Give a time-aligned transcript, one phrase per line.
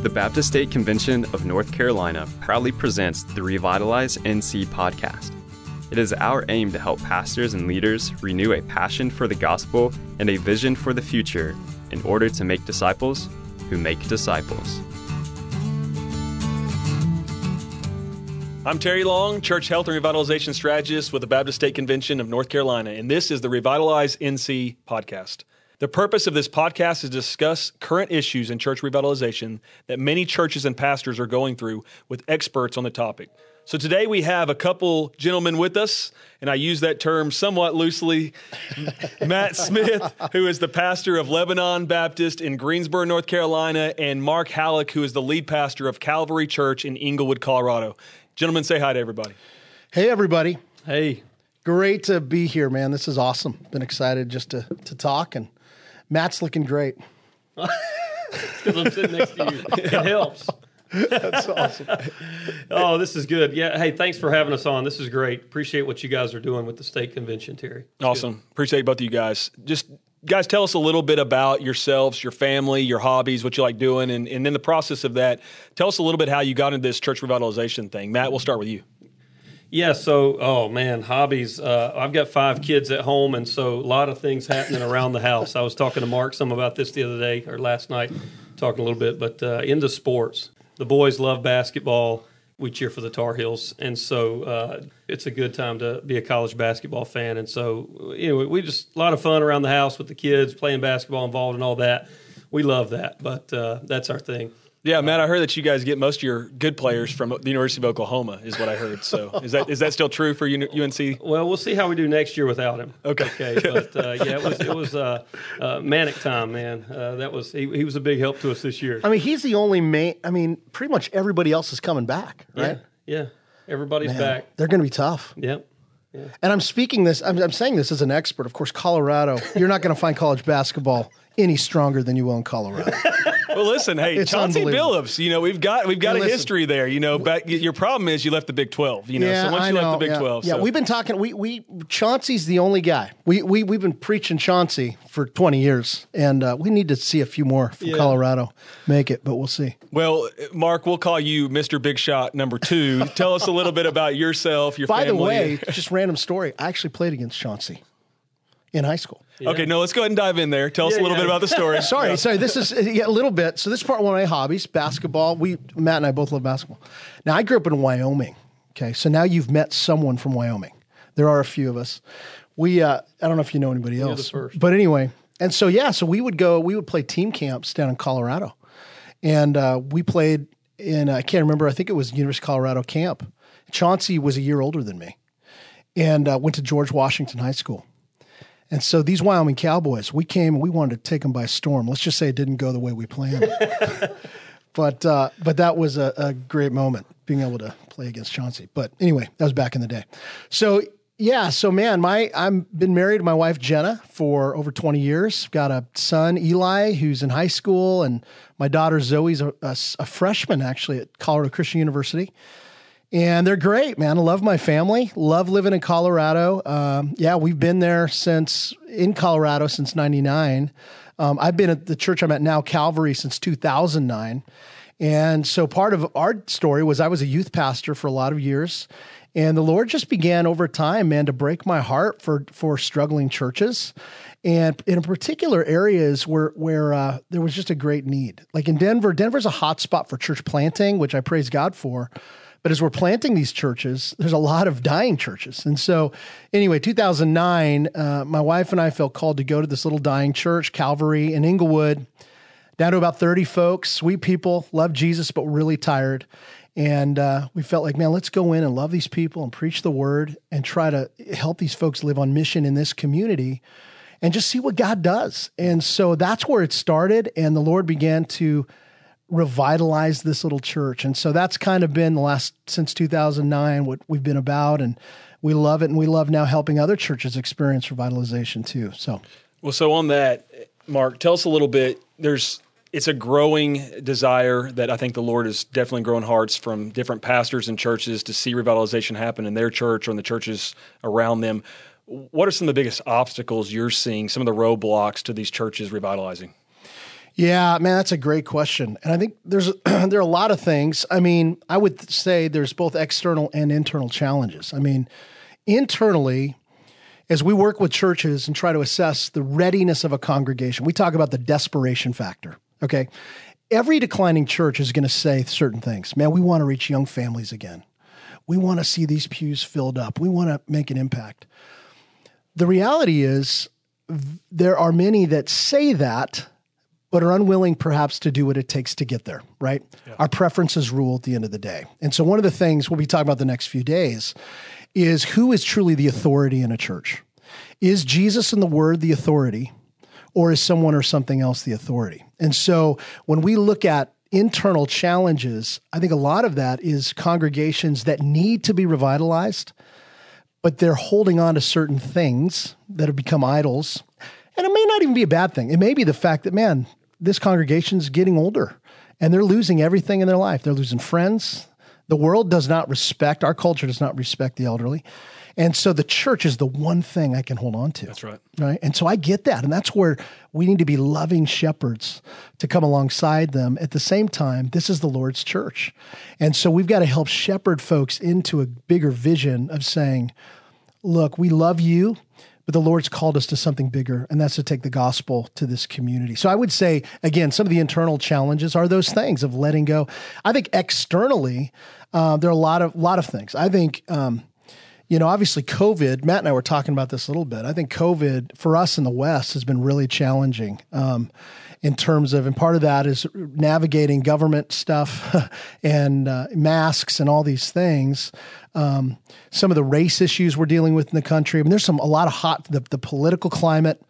[0.00, 5.32] The Baptist State Convention of North Carolina proudly presents the Revitalize NC podcast.
[5.90, 9.92] It is our aim to help pastors and leaders renew a passion for the gospel
[10.20, 11.56] and a vision for the future
[11.90, 13.28] in order to make disciples
[13.70, 14.78] who make disciples.
[18.64, 22.48] I'm Terry Long, Church Health and Revitalization Strategist with the Baptist State Convention of North
[22.48, 25.42] Carolina, and this is the Revitalize NC podcast.
[25.80, 30.24] The purpose of this podcast is to discuss current issues in church revitalization that many
[30.24, 33.30] churches and pastors are going through with experts on the topic.
[33.64, 36.10] So today we have a couple gentlemen with us,
[36.40, 38.32] and I use that term somewhat loosely.
[39.24, 44.48] Matt Smith, who is the pastor of Lebanon Baptist in Greensboro, North Carolina, and Mark
[44.48, 47.96] Hallock, who is the lead pastor of Calvary Church in Englewood, Colorado.
[48.34, 49.34] Gentlemen, say hi to everybody.
[49.92, 50.58] Hey, everybody.
[50.84, 51.22] Hey.
[51.62, 52.90] Great to be here, man.
[52.90, 53.64] This is awesome.
[53.70, 55.48] Been excited just to, to talk, and
[56.10, 56.96] Matt's looking great.
[57.54, 59.64] because I'm sitting next to you.
[59.84, 60.48] It helps.
[60.92, 61.86] That's awesome.
[62.70, 63.54] Oh, this is good.
[63.54, 63.76] Yeah.
[63.78, 64.84] Hey, thanks for having us on.
[64.84, 65.40] This is great.
[65.42, 67.84] Appreciate what you guys are doing with the state convention, Terry.
[67.98, 68.34] It's Awesome.
[68.34, 68.42] good.
[68.52, 69.50] Appreciate both of you guys.
[69.64, 69.86] Just
[70.26, 73.78] guys, tell us a little bit about yourselves, your family, your hobbies, what you like
[73.78, 75.40] doing, and, and in the process of that,
[75.76, 78.12] tell us a little bit how you got into this church revitalization thing.
[78.12, 78.82] Matt, we'll start with you.
[79.70, 79.92] Yeah.
[79.92, 81.60] So, oh man, hobbies.
[81.60, 85.12] Uh, I've got five kids at home, and so a lot of things happening around
[85.12, 85.56] the house.
[85.56, 88.10] I was talking to Mark some about this the other day or last night,
[88.56, 90.50] talking a little bit, but uh, into sports.
[90.76, 92.24] The boys love basketball.
[92.56, 96.16] We cheer for the Tar Heels, and so uh, it's a good time to be
[96.16, 97.36] a college basketball fan.
[97.36, 100.54] And so, anyway, we just a lot of fun around the house with the kids
[100.54, 102.08] playing basketball, involved and all that.
[102.50, 104.50] We love that, but uh, that's our thing.
[104.84, 107.48] Yeah, Matt, I heard that you guys get most of your good players from the
[107.48, 109.02] University of Oklahoma, is what I heard.
[109.02, 111.20] So is that is that still true for UNC?
[111.20, 112.94] Well, we'll see how we do next year without him.
[113.04, 113.28] Okay.
[113.40, 113.60] Okay.
[113.60, 115.24] But uh, yeah, it was it was uh,
[115.60, 116.84] uh, manic time, man.
[116.84, 119.00] Uh, that was he, he was a big help to us this year.
[119.02, 120.14] I mean, he's the only main.
[120.22, 122.78] I mean, pretty much everybody else is coming back, right?
[123.06, 123.16] Yeah.
[123.18, 123.26] Yeah.
[123.66, 124.56] Everybody's Man, back.
[124.56, 125.34] They're going to be tough.
[125.36, 125.66] Yep.
[126.12, 126.24] Yeah.
[126.40, 127.22] And I'm speaking this.
[127.22, 128.46] I'm, I'm saying this as an expert.
[128.46, 129.38] Of course, Colorado.
[129.54, 132.90] You're not going to find college basketball any stronger than you will in Colorado.
[133.48, 134.62] Well, listen, hey, It's Chauncey.
[134.62, 136.38] Billups, you know we've got we've got Hey, a listen.
[136.38, 136.86] history there.
[136.86, 139.10] You know, back, your problem is you left the Big Twelve.
[139.10, 139.80] You know, so once I you know.
[139.80, 140.18] left the Big yeah.
[140.18, 140.62] Twelve, Yeah, so.
[140.62, 141.18] we've been talking.
[141.18, 143.10] We we Chauncey's the only guy.
[143.24, 147.20] We we we've been preaching Chauncey for 20 years, and uh, we need to see
[147.20, 147.96] a few more from Yeah.
[147.96, 148.52] Colorado
[148.86, 149.74] make it, but we'll see.
[149.90, 151.80] Well, Mark, we'll call you Mr.
[151.82, 153.06] Big Shot number two.
[153.16, 155.04] Tell us a little bit about yourself, your family.
[155.04, 155.56] By family.
[155.56, 156.52] the way, just random story.
[156.58, 157.82] I actually played against Chauncey
[158.72, 159.24] in high school.
[159.40, 160.68] okay, no, let's go ahead and dive in there.
[160.70, 161.22] Tell us a little yeah.
[161.22, 161.80] bit about the story.
[161.82, 162.36] Sorry, sorry.
[162.36, 163.58] This is yeah, a little bit.
[163.58, 165.36] So this is part of one of my hobbies, basketball.
[165.36, 166.80] We Matt and I both love basketball.
[167.24, 168.36] Now I grew up in Wyoming.
[168.70, 170.72] Okay, so now you've met someone from Wyoming.
[171.14, 172.00] There are a few of us.
[172.56, 174.58] We uh, I don't know if you know anybody else, first.
[174.58, 175.10] but anyway.
[175.40, 176.58] And so yeah, so we would go.
[176.58, 178.56] We would play team camps down in Colorado,
[179.22, 180.46] and uh, we played
[180.78, 181.68] in I can't remember.
[181.68, 183.32] I think it was University of Colorado camp.
[183.70, 185.16] Chauncey was a year older than me,
[185.94, 187.86] and uh, went to George Washington High School.
[188.70, 191.86] And so these Wyoming Cowboys, we came and we wanted to take them by storm.
[191.86, 193.50] Let's just say it didn't go the way we planned.
[194.74, 198.68] but uh, but that was a, a great moment being able to play against Chauncey.
[198.74, 200.04] But anyway, that was back in the day.
[200.50, 200.82] So
[201.16, 205.48] yeah, so man, my I'm been married to my wife Jenna for over 20 years.
[205.48, 208.24] Got a son Eli who's in high school, and
[208.58, 212.32] my daughter Zoe's a freshman actually at Colorado Christian University
[213.12, 214.18] and they're great, man.
[214.18, 215.10] I love my family.
[215.16, 216.60] Love living in Colorado.
[216.66, 220.70] Um, yeah, we've been there since in Colorado since '99.
[221.18, 224.44] Um, I've been at the church I'm at now, Calvary, since 2009.
[225.00, 228.32] And so part of our story was I was a youth pastor for a lot
[228.32, 228.88] of years.
[229.34, 233.28] And the Lord just began over time, man, to break my heart for for struggling
[233.28, 233.94] churches,
[234.42, 238.44] and in particular areas where where uh, there was just a great need.
[238.54, 242.10] Like in Denver, Denver's a hot spot for church planting, which I praise God for.
[242.62, 245.64] But as we're planting these churches, there's a lot of dying churches.
[245.64, 246.12] And so,
[246.52, 250.32] anyway, 2009, uh, my wife and I felt called to go to this little dying
[250.32, 252.06] church, Calvary in Englewood,
[252.76, 256.26] down to about 30 folks, sweet people, love Jesus, but really tired.
[256.76, 259.82] And uh, we felt like, man, let's go in and love these people and preach
[259.82, 263.62] the word and try to help these folks live on mission in this community
[264.22, 265.50] and just see what God does.
[265.58, 267.30] And so that's where it started.
[267.36, 268.66] And the Lord began to
[269.28, 271.04] revitalize this little church.
[271.04, 274.98] And so that's kind of been the last since 2009 what we've been about and
[275.42, 278.92] we love it and we love now helping other churches experience revitalization too.
[278.92, 279.20] So
[279.62, 280.48] Well, so on that,
[280.86, 282.02] Mark, tell us a little bit.
[282.18, 282.60] There's
[282.92, 287.20] it's a growing desire that I think the Lord is definitely growing hearts from different
[287.20, 291.42] pastors and churches to see revitalization happen in their church or in the churches around
[291.42, 291.62] them.
[292.06, 294.30] What are some of the biggest obstacles you're seeing?
[294.30, 296.54] Some of the roadblocks to these churches revitalizing?
[297.38, 300.60] Yeah, man, that's a great question, and I think there's there are a lot of
[300.60, 301.06] things.
[301.08, 304.74] I mean, I would say there's both external and internal challenges.
[304.74, 305.08] I mean,
[305.64, 306.56] internally,
[307.30, 310.92] as we work with churches and try to assess the readiness of a congregation, we
[310.92, 312.56] talk about the desperation factor.
[312.82, 313.06] Okay,
[313.70, 316.16] every declining church is going to say certain things.
[316.16, 317.84] Man, we want to reach young families again.
[318.48, 320.18] We want to see these pews filled up.
[320.18, 321.46] We want to make an impact.
[322.56, 323.68] The reality is,
[324.50, 326.48] there are many that say that
[327.10, 329.82] but are unwilling perhaps to do what it takes to get there, right?
[330.06, 330.14] Yeah.
[330.18, 331.84] Our preferences rule at the end of the day.
[332.00, 334.34] And so one of the things we'll be talking about the next few days
[334.94, 337.22] is who is truly the authority in a church?
[337.80, 339.72] Is Jesus and the word the authority
[340.34, 342.24] or is someone or something else the authority?
[342.38, 347.12] And so when we look at internal challenges, I think a lot of that is
[347.12, 349.72] congregations that need to be revitalized,
[350.62, 354.02] but they're holding on to certain things that have become idols.
[354.56, 355.70] And it may not even be a bad thing.
[355.70, 356.86] It may be the fact that, man,
[357.20, 358.76] this congregation's getting older
[359.20, 360.62] and they're losing everything in their life.
[360.62, 361.66] They're losing friends.
[362.08, 365.04] The world does not respect, our culture does not respect the elderly.
[365.58, 368.06] And so the church is the one thing I can hold on to.
[368.06, 368.38] That's right.
[368.58, 368.78] Right.
[368.80, 369.64] And so I get that.
[369.64, 370.16] And that's where
[370.52, 372.22] we need to be loving shepherds
[372.58, 373.76] to come alongside them.
[373.80, 375.92] At the same time, this is the Lord's church.
[376.38, 380.30] And so we've got to help shepherd folks into a bigger vision of saying,
[381.02, 382.16] look, we love you,
[382.68, 385.64] but the Lord's called us to something bigger, and that's to take the gospel to
[385.64, 386.34] this community.
[386.34, 389.86] So I would say, again, some of the internal challenges are those things of letting
[389.86, 390.06] go.
[390.44, 391.72] I think externally,
[392.12, 393.54] uh, there are a lot of lot of things.
[393.54, 394.02] I think.
[394.08, 394.42] Um,
[395.08, 396.26] you know, obviously, COVID.
[396.26, 397.64] Matt and I were talking about this a little bit.
[397.64, 400.82] I think COVID for us in the West has been really challenging.
[400.92, 401.30] Um,
[401.82, 405.50] in terms of, and part of that is navigating government stuff
[405.82, 408.32] and uh, masks and all these things.
[408.74, 409.18] Um,
[409.50, 411.60] some of the race issues we're dealing with in the country.
[411.60, 414.02] I mean, there's some a lot of hot the, the political climate.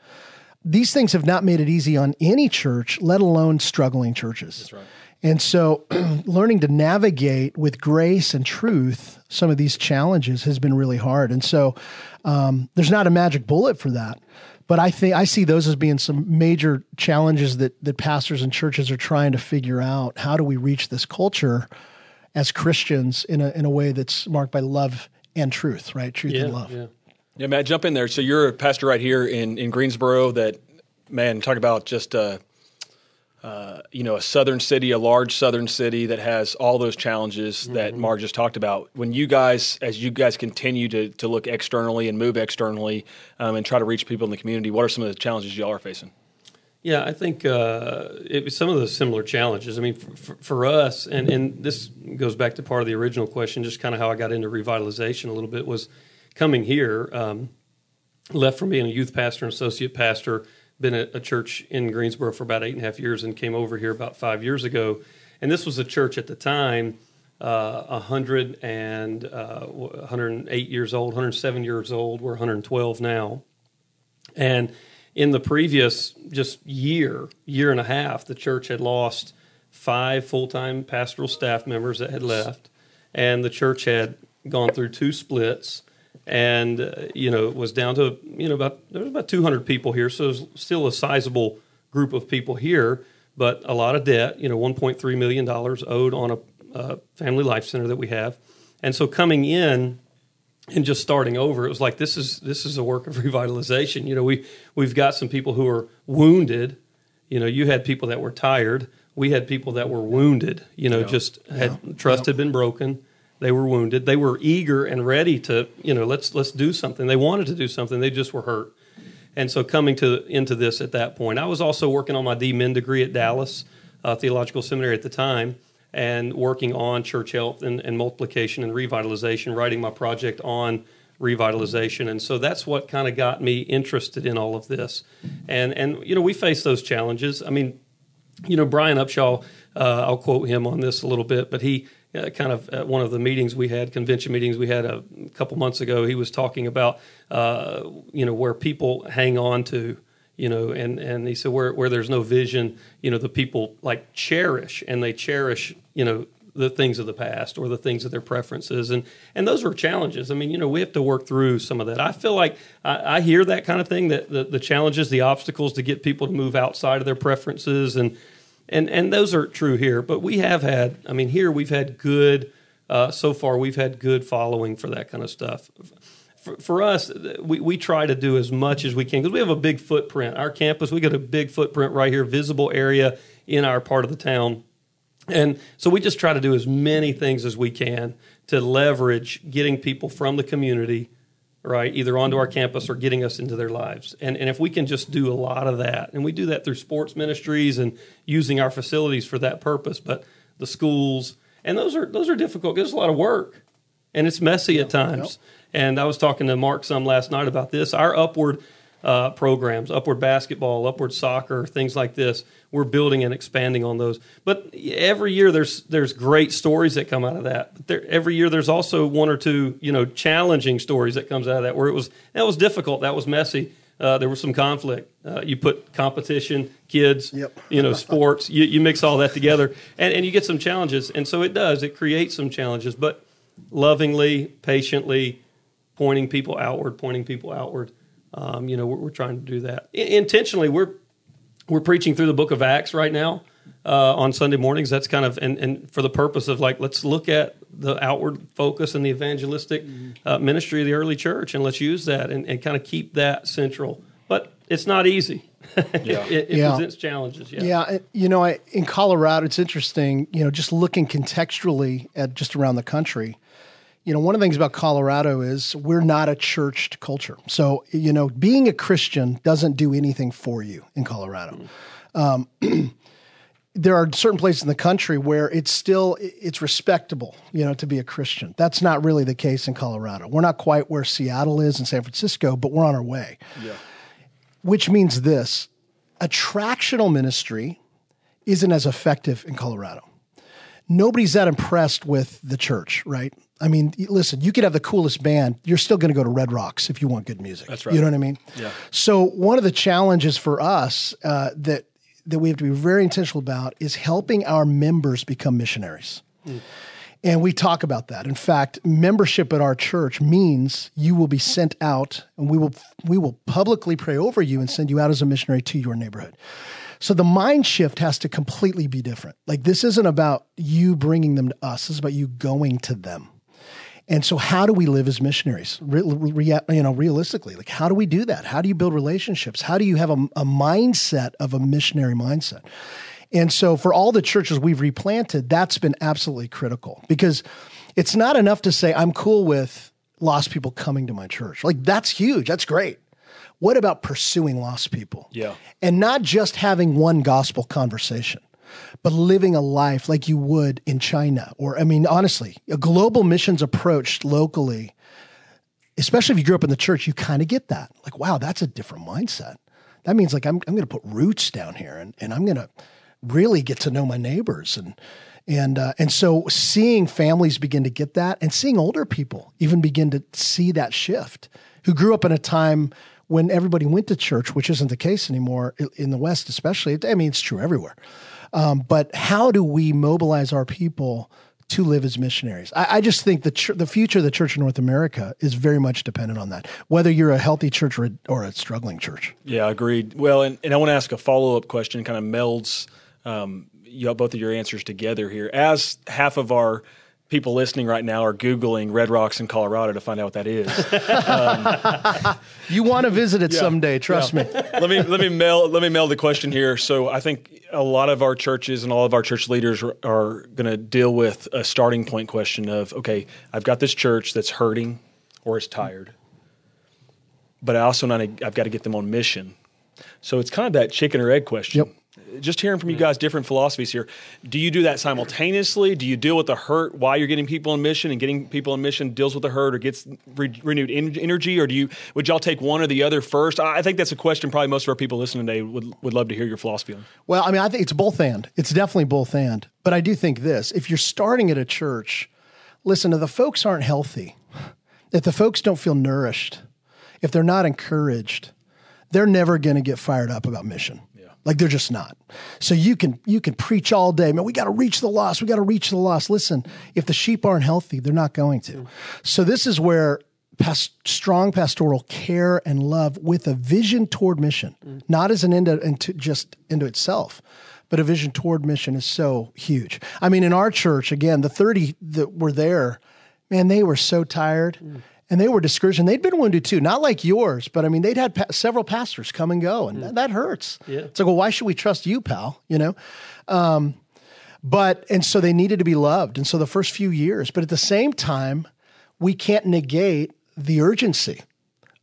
[0.65, 4.59] These things have not made it easy on any church, let alone struggling churches.
[4.59, 4.85] That's right.
[5.23, 5.85] And so,
[6.26, 11.32] learning to navigate with grace and truth some of these challenges has been really hard.
[11.32, 11.75] And so,
[12.25, 14.20] um, there's not a magic bullet for that.
[14.69, 18.53] But I think I see those as being some major challenges that that pastors and
[18.53, 20.19] churches are trying to figure out.
[20.19, 21.67] How do we reach this culture
[22.35, 26.15] as Christians in a in a way that's marked by love and truth, right?
[26.15, 26.70] Truth yeah, and love.
[26.70, 26.87] Yeah.
[27.38, 28.09] yeah, Matt, jump in there.
[28.09, 30.32] So you're a pastor right here in in Greensboro.
[30.32, 30.59] That
[31.11, 32.15] man, talk about just.
[32.15, 32.38] Uh,
[33.43, 37.64] uh, you know, a southern city, a large southern city that has all those challenges
[37.64, 37.75] mm-hmm.
[37.75, 38.90] that Mark just talked about.
[38.94, 43.06] When you guys, as you guys continue to, to look externally and move externally
[43.38, 45.56] um, and try to reach people in the community, what are some of the challenges
[45.56, 46.11] y'all are facing?
[46.82, 49.79] Yeah, I think uh, it was some of the similar challenges.
[49.79, 53.26] I mean, for, for, us, and, and this goes back to part of the original
[53.26, 55.88] question, just kind of how I got into revitalization a little bit was
[56.34, 57.50] coming here, um,
[58.32, 60.44] left from being a youth pastor and associate pastor–
[60.81, 63.55] been at a church in Greensboro for about eight and a half years and came
[63.55, 65.01] over here about five years ago.
[65.41, 66.99] And this was a church at the time,
[67.41, 72.21] uh, 100 and uh, 108 years old, 107 years old.
[72.21, 73.43] We're 112 now.
[74.37, 74.73] And
[75.15, 79.35] in the previous just year, year and a half, the church had lost
[79.71, 82.71] five full time pastoral staff members that had left.
[83.15, 84.17] And the church had
[84.49, 85.83] gone through two splits
[86.29, 89.65] and uh, you know it was down to you know about there was about 200
[89.67, 91.59] people here, so it still a sizable
[91.91, 93.05] group of people here,
[93.37, 94.39] but a lot of debt.
[94.39, 96.39] You know, 1.3 million dollars owed on a
[96.77, 98.37] uh, family life center that we have,
[98.82, 99.99] and so coming in
[100.69, 104.06] and just starting over, it was like this is this is a work of revitalization.
[104.06, 104.44] You know, we
[104.75, 106.77] we've got some people who are wounded.
[107.29, 108.89] You know, you had people that were tired.
[109.15, 110.65] We had people that were wounded.
[110.77, 111.06] You know, yeah.
[111.06, 111.93] just had yeah.
[111.94, 112.31] trust yeah.
[112.31, 113.03] had been broken
[113.41, 114.07] they were wounded.
[114.07, 117.07] They were eager and ready to, you know, let's let's do something.
[117.07, 118.01] They wanted to do something.
[118.01, 118.73] They just were hurt.
[119.37, 122.35] And so coming to into this at that point, I was also working on my
[122.35, 123.65] DMin degree at Dallas
[124.05, 125.57] uh, Theological Seminary at the time,
[125.93, 130.85] and working on church health and, and multiplication and revitalization, writing my project on
[131.21, 132.09] revitalization.
[132.09, 135.05] And so that's what kind of got me interested in all of this.
[135.47, 137.43] And and you know, we face those challenges.
[137.43, 137.79] I mean,
[138.47, 139.45] you know, Brian Upshaw,
[139.77, 142.88] uh, I'll quote him on this a little bit, but he uh, kind of at
[142.88, 145.03] one of the meetings we had, convention meetings we had a
[145.34, 146.98] couple months ago, he was talking about,
[147.31, 149.96] uh, you know, where people hang on to,
[150.36, 153.74] you know, and, and he said where, where there's no vision, you know, the people
[153.82, 158.05] like cherish and they cherish, you know, the things of the past or the things
[158.05, 158.91] of their preferences.
[158.91, 160.31] And and those are challenges.
[160.31, 162.00] I mean you know we have to work through some of that.
[162.00, 165.20] I feel like i, I hear that kind of thing that the, the challenges the
[165.20, 168.17] obstacles to get people to move outside of their preferences and
[168.69, 170.03] and and those are true here.
[170.03, 172.53] But we have had, I mean, here we've had good.
[172.91, 175.70] Uh, so far, we've had good following for that kind of stuff.
[176.43, 179.39] for, for us, we, we try to do as much as we can because we
[179.41, 180.37] have a big footprint.
[180.39, 184.10] Our campus, we got a big footprint right here, visible area in our part of
[184.10, 184.65] the town.
[185.29, 188.15] And so we just try to do as many things as we can
[188.46, 191.10] to leverage getting people from the community,
[191.62, 194.15] right, either onto our campus or getting us into their lives.
[194.20, 196.65] And, and if we can just do a lot of that, and we do that
[196.65, 200.24] through sports ministries and using our facilities for that purpose, but
[200.58, 202.77] the schools, and those are those are difficult.
[202.77, 203.62] There's a lot of work,
[204.15, 205.38] and it's messy at times.
[205.74, 207.93] And I was talking to Mark some last night about this.
[207.93, 208.62] Our upward
[209.05, 212.44] uh, programs, upward basketball, upward soccer, things like this.
[212.72, 214.19] We're building and expanding on those.
[214.44, 217.74] But every year there's there's great stories that come out of that.
[217.74, 221.46] But there, every year there's also one or two you know challenging stories that comes
[221.48, 223.72] out of that where it was that was difficult, that was messy.
[224.00, 225.10] Uh, there was some conflict.
[225.24, 227.58] Uh, you put competition, kids, Yep.
[227.69, 228.48] you know, sports.
[228.48, 231.10] You, you mix all that together, and, and you get some challenges.
[231.10, 231.82] And so it does.
[231.82, 233.24] It creates some challenges, but
[233.72, 235.43] lovingly, patiently,
[235.96, 237.90] pointing people outward, pointing people outward.
[238.35, 240.69] Um, you know, we're, we're trying to do that I- intentionally.
[240.69, 240.94] We're
[241.69, 243.43] we're preaching through the Book of Acts right now
[243.85, 244.91] uh, on Sunday mornings.
[244.91, 248.47] That's kind of and, and for the purpose of like let's look at the outward
[248.55, 249.85] focus and the evangelistic
[250.27, 253.15] uh, ministry of the early church, and let's use that and, and kind of keep
[253.15, 254.03] that central.
[254.29, 255.44] But it's not easy.
[255.77, 256.25] Yeah.
[256.27, 256.70] it, it Yeah.
[256.70, 257.53] presents challenges.
[257.53, 257.63] Yeah.
[257.63, 260.27] Yeah, you know, I, in Colorado, it's interesting.
[260.32, 263.37] You know, just looking contextually at just around the country.
[264.08, 267.36] You know, one of the things about Colorado is we're not a churched culture.
[267.46, 271.69] So, you know, being a Christian doesn't do anything for you in Colorado.
[272.15, 272.48] Um,
[273.74, 277.86] there are certain places in the country where it's still it's respectable, you know, to
[277.86, 278.55] be a Christian.
[278.56, 280.27] That's not really the case in Colorado.
[280.27, 283.74] We're not quite where Seattle is and San Francisco, but we're on our way Yeah.
[284.62, 285.69] which means this
[286.19, 287.79] attractional ministry
[288.46, 290.00] isn't as effective in Colorado.
[290.88, 293.34] Nobody's that impressed with the church, right?
[293.60, 295.56] I mean, listen, you could have the coolest band.
[295.65, 297.67] You're still going to go to Red Rocks if you want good music.
[297.67, 297.94] That's right.
[297.94, 298.38] You know what I mean?
[298.56, 298.70] Yeah.
[298.91, 301.86] So one of the challenges for us uh, that
[302.27, 306.22] that we have to be very intentional about is helping our members become missionaries.
[307.24, 308.27] And we talk about that.
[308.27, 312.72] In fact, membership at our church means you will be sent out and we will
[313.05, 315.96] we will publicly pray over you and send you out as a missionary to your
[315.96, 316.36] neighborhood.
[317.00, 319.36] So the mind shift has to completely be different.
[319.46, 321.88] Like this isn't about you bringing them to us.
[321.88, 323.29] This is about you going to them.
[324.10, 325.79] And so, how do we live as missionaries?
[325.82, 328.46] Re, re- you know, realistically, like how do we do that?
[328.46, 329.62] How do you build relationships?
[329.62, 332.62] How do you have a, a mindset of a missionary mindset?
[333.32, 337.43] And so, for all the churches we've replanted, that's been absolutely critical because
[337.96, 341.62] it's not enough to say I'm cool with lost people coming to my church.
[341.62, 342.48] Like that's huge.
[342.48, 342.98] That's great.
[343.58, 345.29] What about pursuing lost people?
[345.32, 345.55] Yeah.
[345.82, 348.41] And not just having one gospel conversation,
[349.03, 351.53] but living a life like you would in China.
[351.58, 354.94] Or, I mean, honestly, a global missions approach locally,
[355.96, 357.91] especially if you grew up in the church, you kind of get that.
[358.05, 359.56] Like, wow, that's a different mindset.
[360.05, 362.56] That means like I'm, I'm going to put roots down here and, and I'm going
[362.56, 362.70] to
[363.22, 364.77] really get to know my neighbors.
[364.77, 364.94] And,
[365.46, 369.81] and, uh, and so seeing families begin to get that and seeing older people even
[369.81, 371.48] begin to see that shift
[371.84, 372.93] who grew up in a time
[373.29, 376.98] when everybody went to church, which isn't the case anymore in the West, especially.
[377.05, 377.94] I mean, it's true everywhere.
[378.52, 381.31] Um, but how do we mobilize our people
[381.69, 382.72] to live as missionaries?
[382.74, 385.55] I, I just think the ch- the future of the church in North America is
[385.55, 386.67] very much dependent on that.
[386.88, 389.34] Whether you're a healthy church or a, or a struggling church.
[389.44, 390.14] Yeah, agreed.
[390.14, 392.86] Well, and, and I want to ask a follow up question, kind of melds
[393.24, 395.50] um, you both of your answers together here.
[395.52, 396.82] As half of our
[397.29, 400.47] people listening right now are Googling Red Rocks in Colorado to find out what that
[400.47, 400.69] is.
[401.29, 402.37] Um,
[402.69, 404.44] you want to visit it someday, trust me.
[404.53, 406.77] let me let me mail let me mail the question here.
[406.77, 409.97] So I think a lot of our churches and all of our church leaders are,
[410.05, 414.32] are going to deal with a starting point question of okay, I've got this church
[414.32, 415.01] that's hurting
[415.44, 416.13] or is tired,
[417.63, 419.55] but I also not I've got to get them on mission.
[420.20, 421.85] So it's kind of that chicken or egg question.
[421.85, 421.97] Yep.
[422.41, 424.06] Just hearing from you guys different philosophies here.
[424.49, 425.94] Do you do that simultaneously?
[425.94, 428.75] Do you deal with the hurt while you're getting people in mission, and getting people
[428.75, 430.06] in mission deals with the hurt or gets
[430.37, 433.58] re- renewed en- energy, or do you would y'all take one or the other first?
[433.61, 436.15] I I think that's a question probably most of our people listening today would would
[436.15, 437.05] love to hear your philosophy on.
[437.27, 438.49] Well, I mean, I think it's both and.
[438.56, 439.67] It's definitely both and.
[439.85, 442.29] But I do think this if you're starting at a church,
[442.85, 444.37] listen, if the folks aren't healthy,
[445.13, 446.61] if the folks don't feel nourished,
[447.23, 448.51] if they're not encouraged,
[449.11, 451.01] they're never going to get fired up about mission.
[451.45, 452.17] Like they're just not.
[452.61, 454.45] So you can you can preach all day, man.
[454.45, 455.41] We got to reach the lost.
[455.41, 456.29] We got to reach the lost.
[456.29, 456.65] Listen,
[456.95, 458.87] if the sheep aren't healthy, they're not going to.
[459.23, 460.21] So this is where
[460.59, 464.77] past, strong pastoral care and love with a vision toward mission,
[465.09, 467.41] not as an end into just into itself,
[467.89, 470.01] but a vision toward mission is so huge.
[470.21, 473.01] I mean, in our church, again, the 30 that were there,
[473.51, 474.79] man, they were so tired.
[475.31, 476.81] And they were discouraged, and they'd been wounded too.
[476.81, 480.03] Not like yours, but I mean, they'd had pa- several pastors come and go, and
[480.03, 480.79] that, that hurts.
[480.87, 481.01] Yeah.
[481.01, 482.63] It's like, well, why should we trust you, pal?
[482.69, 482.97] You know.
[483.47, 483.94] Um,
[484.63, 487.51] but and so they needed to be loved, and so the first few years.
[487.51, 488.67] But at the same time,
[489.19, 491.43] we can't negate the urgency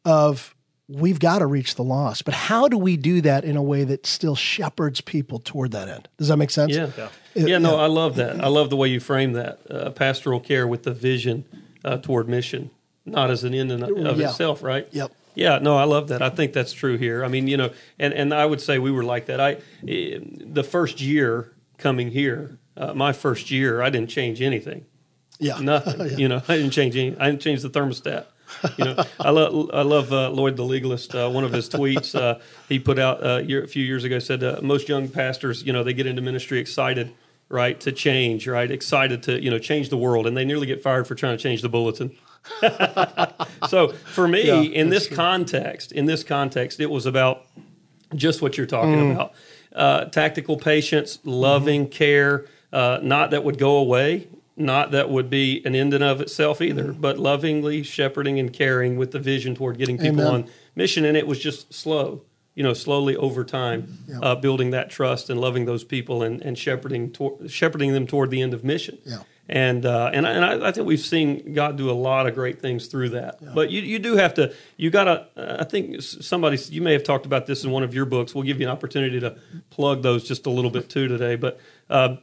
[0.05, 0.55] of
[0.87, 2.25] we've got to reach the lost.
[2.25, 5.89] But how do we do that in a way that still shepherds people toward that
[5.89, 6.07] end?
[6.17, 6.73] Does that make sense?
[6.73, 7.09] Yeah.
[7.33, 7.57] Yeah.
[7.57, 8.41] no, I love that.
[8.41, 11.43] I love the way you frame that uh, pastoral care with the vision
[11.83, 12.69] uh, toward mission,
[13.05, 14.29] not as an end in of Yeah.
[14.29, 14.87] itself, right?
[14.91, 15.11] Yep.
[15.35, 16.21] Yeah, no, I love that.
[16.21, 17.23] I think that's true here.
[17.23, 19.41] I mean, you know, and, and I would say we were like that.
[19.41, 19.57] I
[19.87, 24.85] eh, the first year coming here, uh, my first year, I didn't change anything.
[25.37, 25.57] Yeah.
[25.61, 26.17] Nothing.
[26.17, 27.17] You know, I didn't change any.
[27.17, 28.25] I didn't change the thermostat.
[28.77, 31.13] You know, I love I love uh, Lloyd the legalist.
[31.13, 34.19] Uh, one of his tweets uh, he put out uh, year, a few years ago
[34.19, 37.11] said uh, most young pastors, you know, they get into ministry excited,
[37.49, 40.81] right, to change, right, excited to you know change the world, and they nearly get
[40.81, 42.15] fired for trying to change the bulletin.
[43.69, 47.45] so for me, Yeah, in this context, in this context, it was about
[48.13, 49.33] just what you're talking about:
[49.73, 52.45] uh, tactical patience, loving care.
[52.71, 56.61] Uh, not that would go away, not that would be an end in of itself
[56.61, 60.33] either, but lovingly shepherding and caring with the vision toward getting people Amen.
[60.33, 61.05] on mission.
[61.05, 62.23] And it was just slow,
[62.53, 64.19] you know, slowly over time, Yeah.
[64.19, 68.29] uh, building that trust and loving those people and, and shepherding tor- shepherding them toward
[68.29, 68.97] the end of mission.
[69.05, 69.19] Yeah.
[69.47, 72.33] And uh, and I- and I, I think we've seen God do a lot of
[72.33, 73.37] great things through that.
[73.53, 76.93] But you you do have to you got to uh, I think somebody you may
[76.93, 78.33] have talked about this in one of your books.
[78.33, 79.37] We'll give you an opportunity to
[79.69, 81.35] plug those just a little bit too today.
[81.35, 81.59] But
[81.91, 82.15] uh,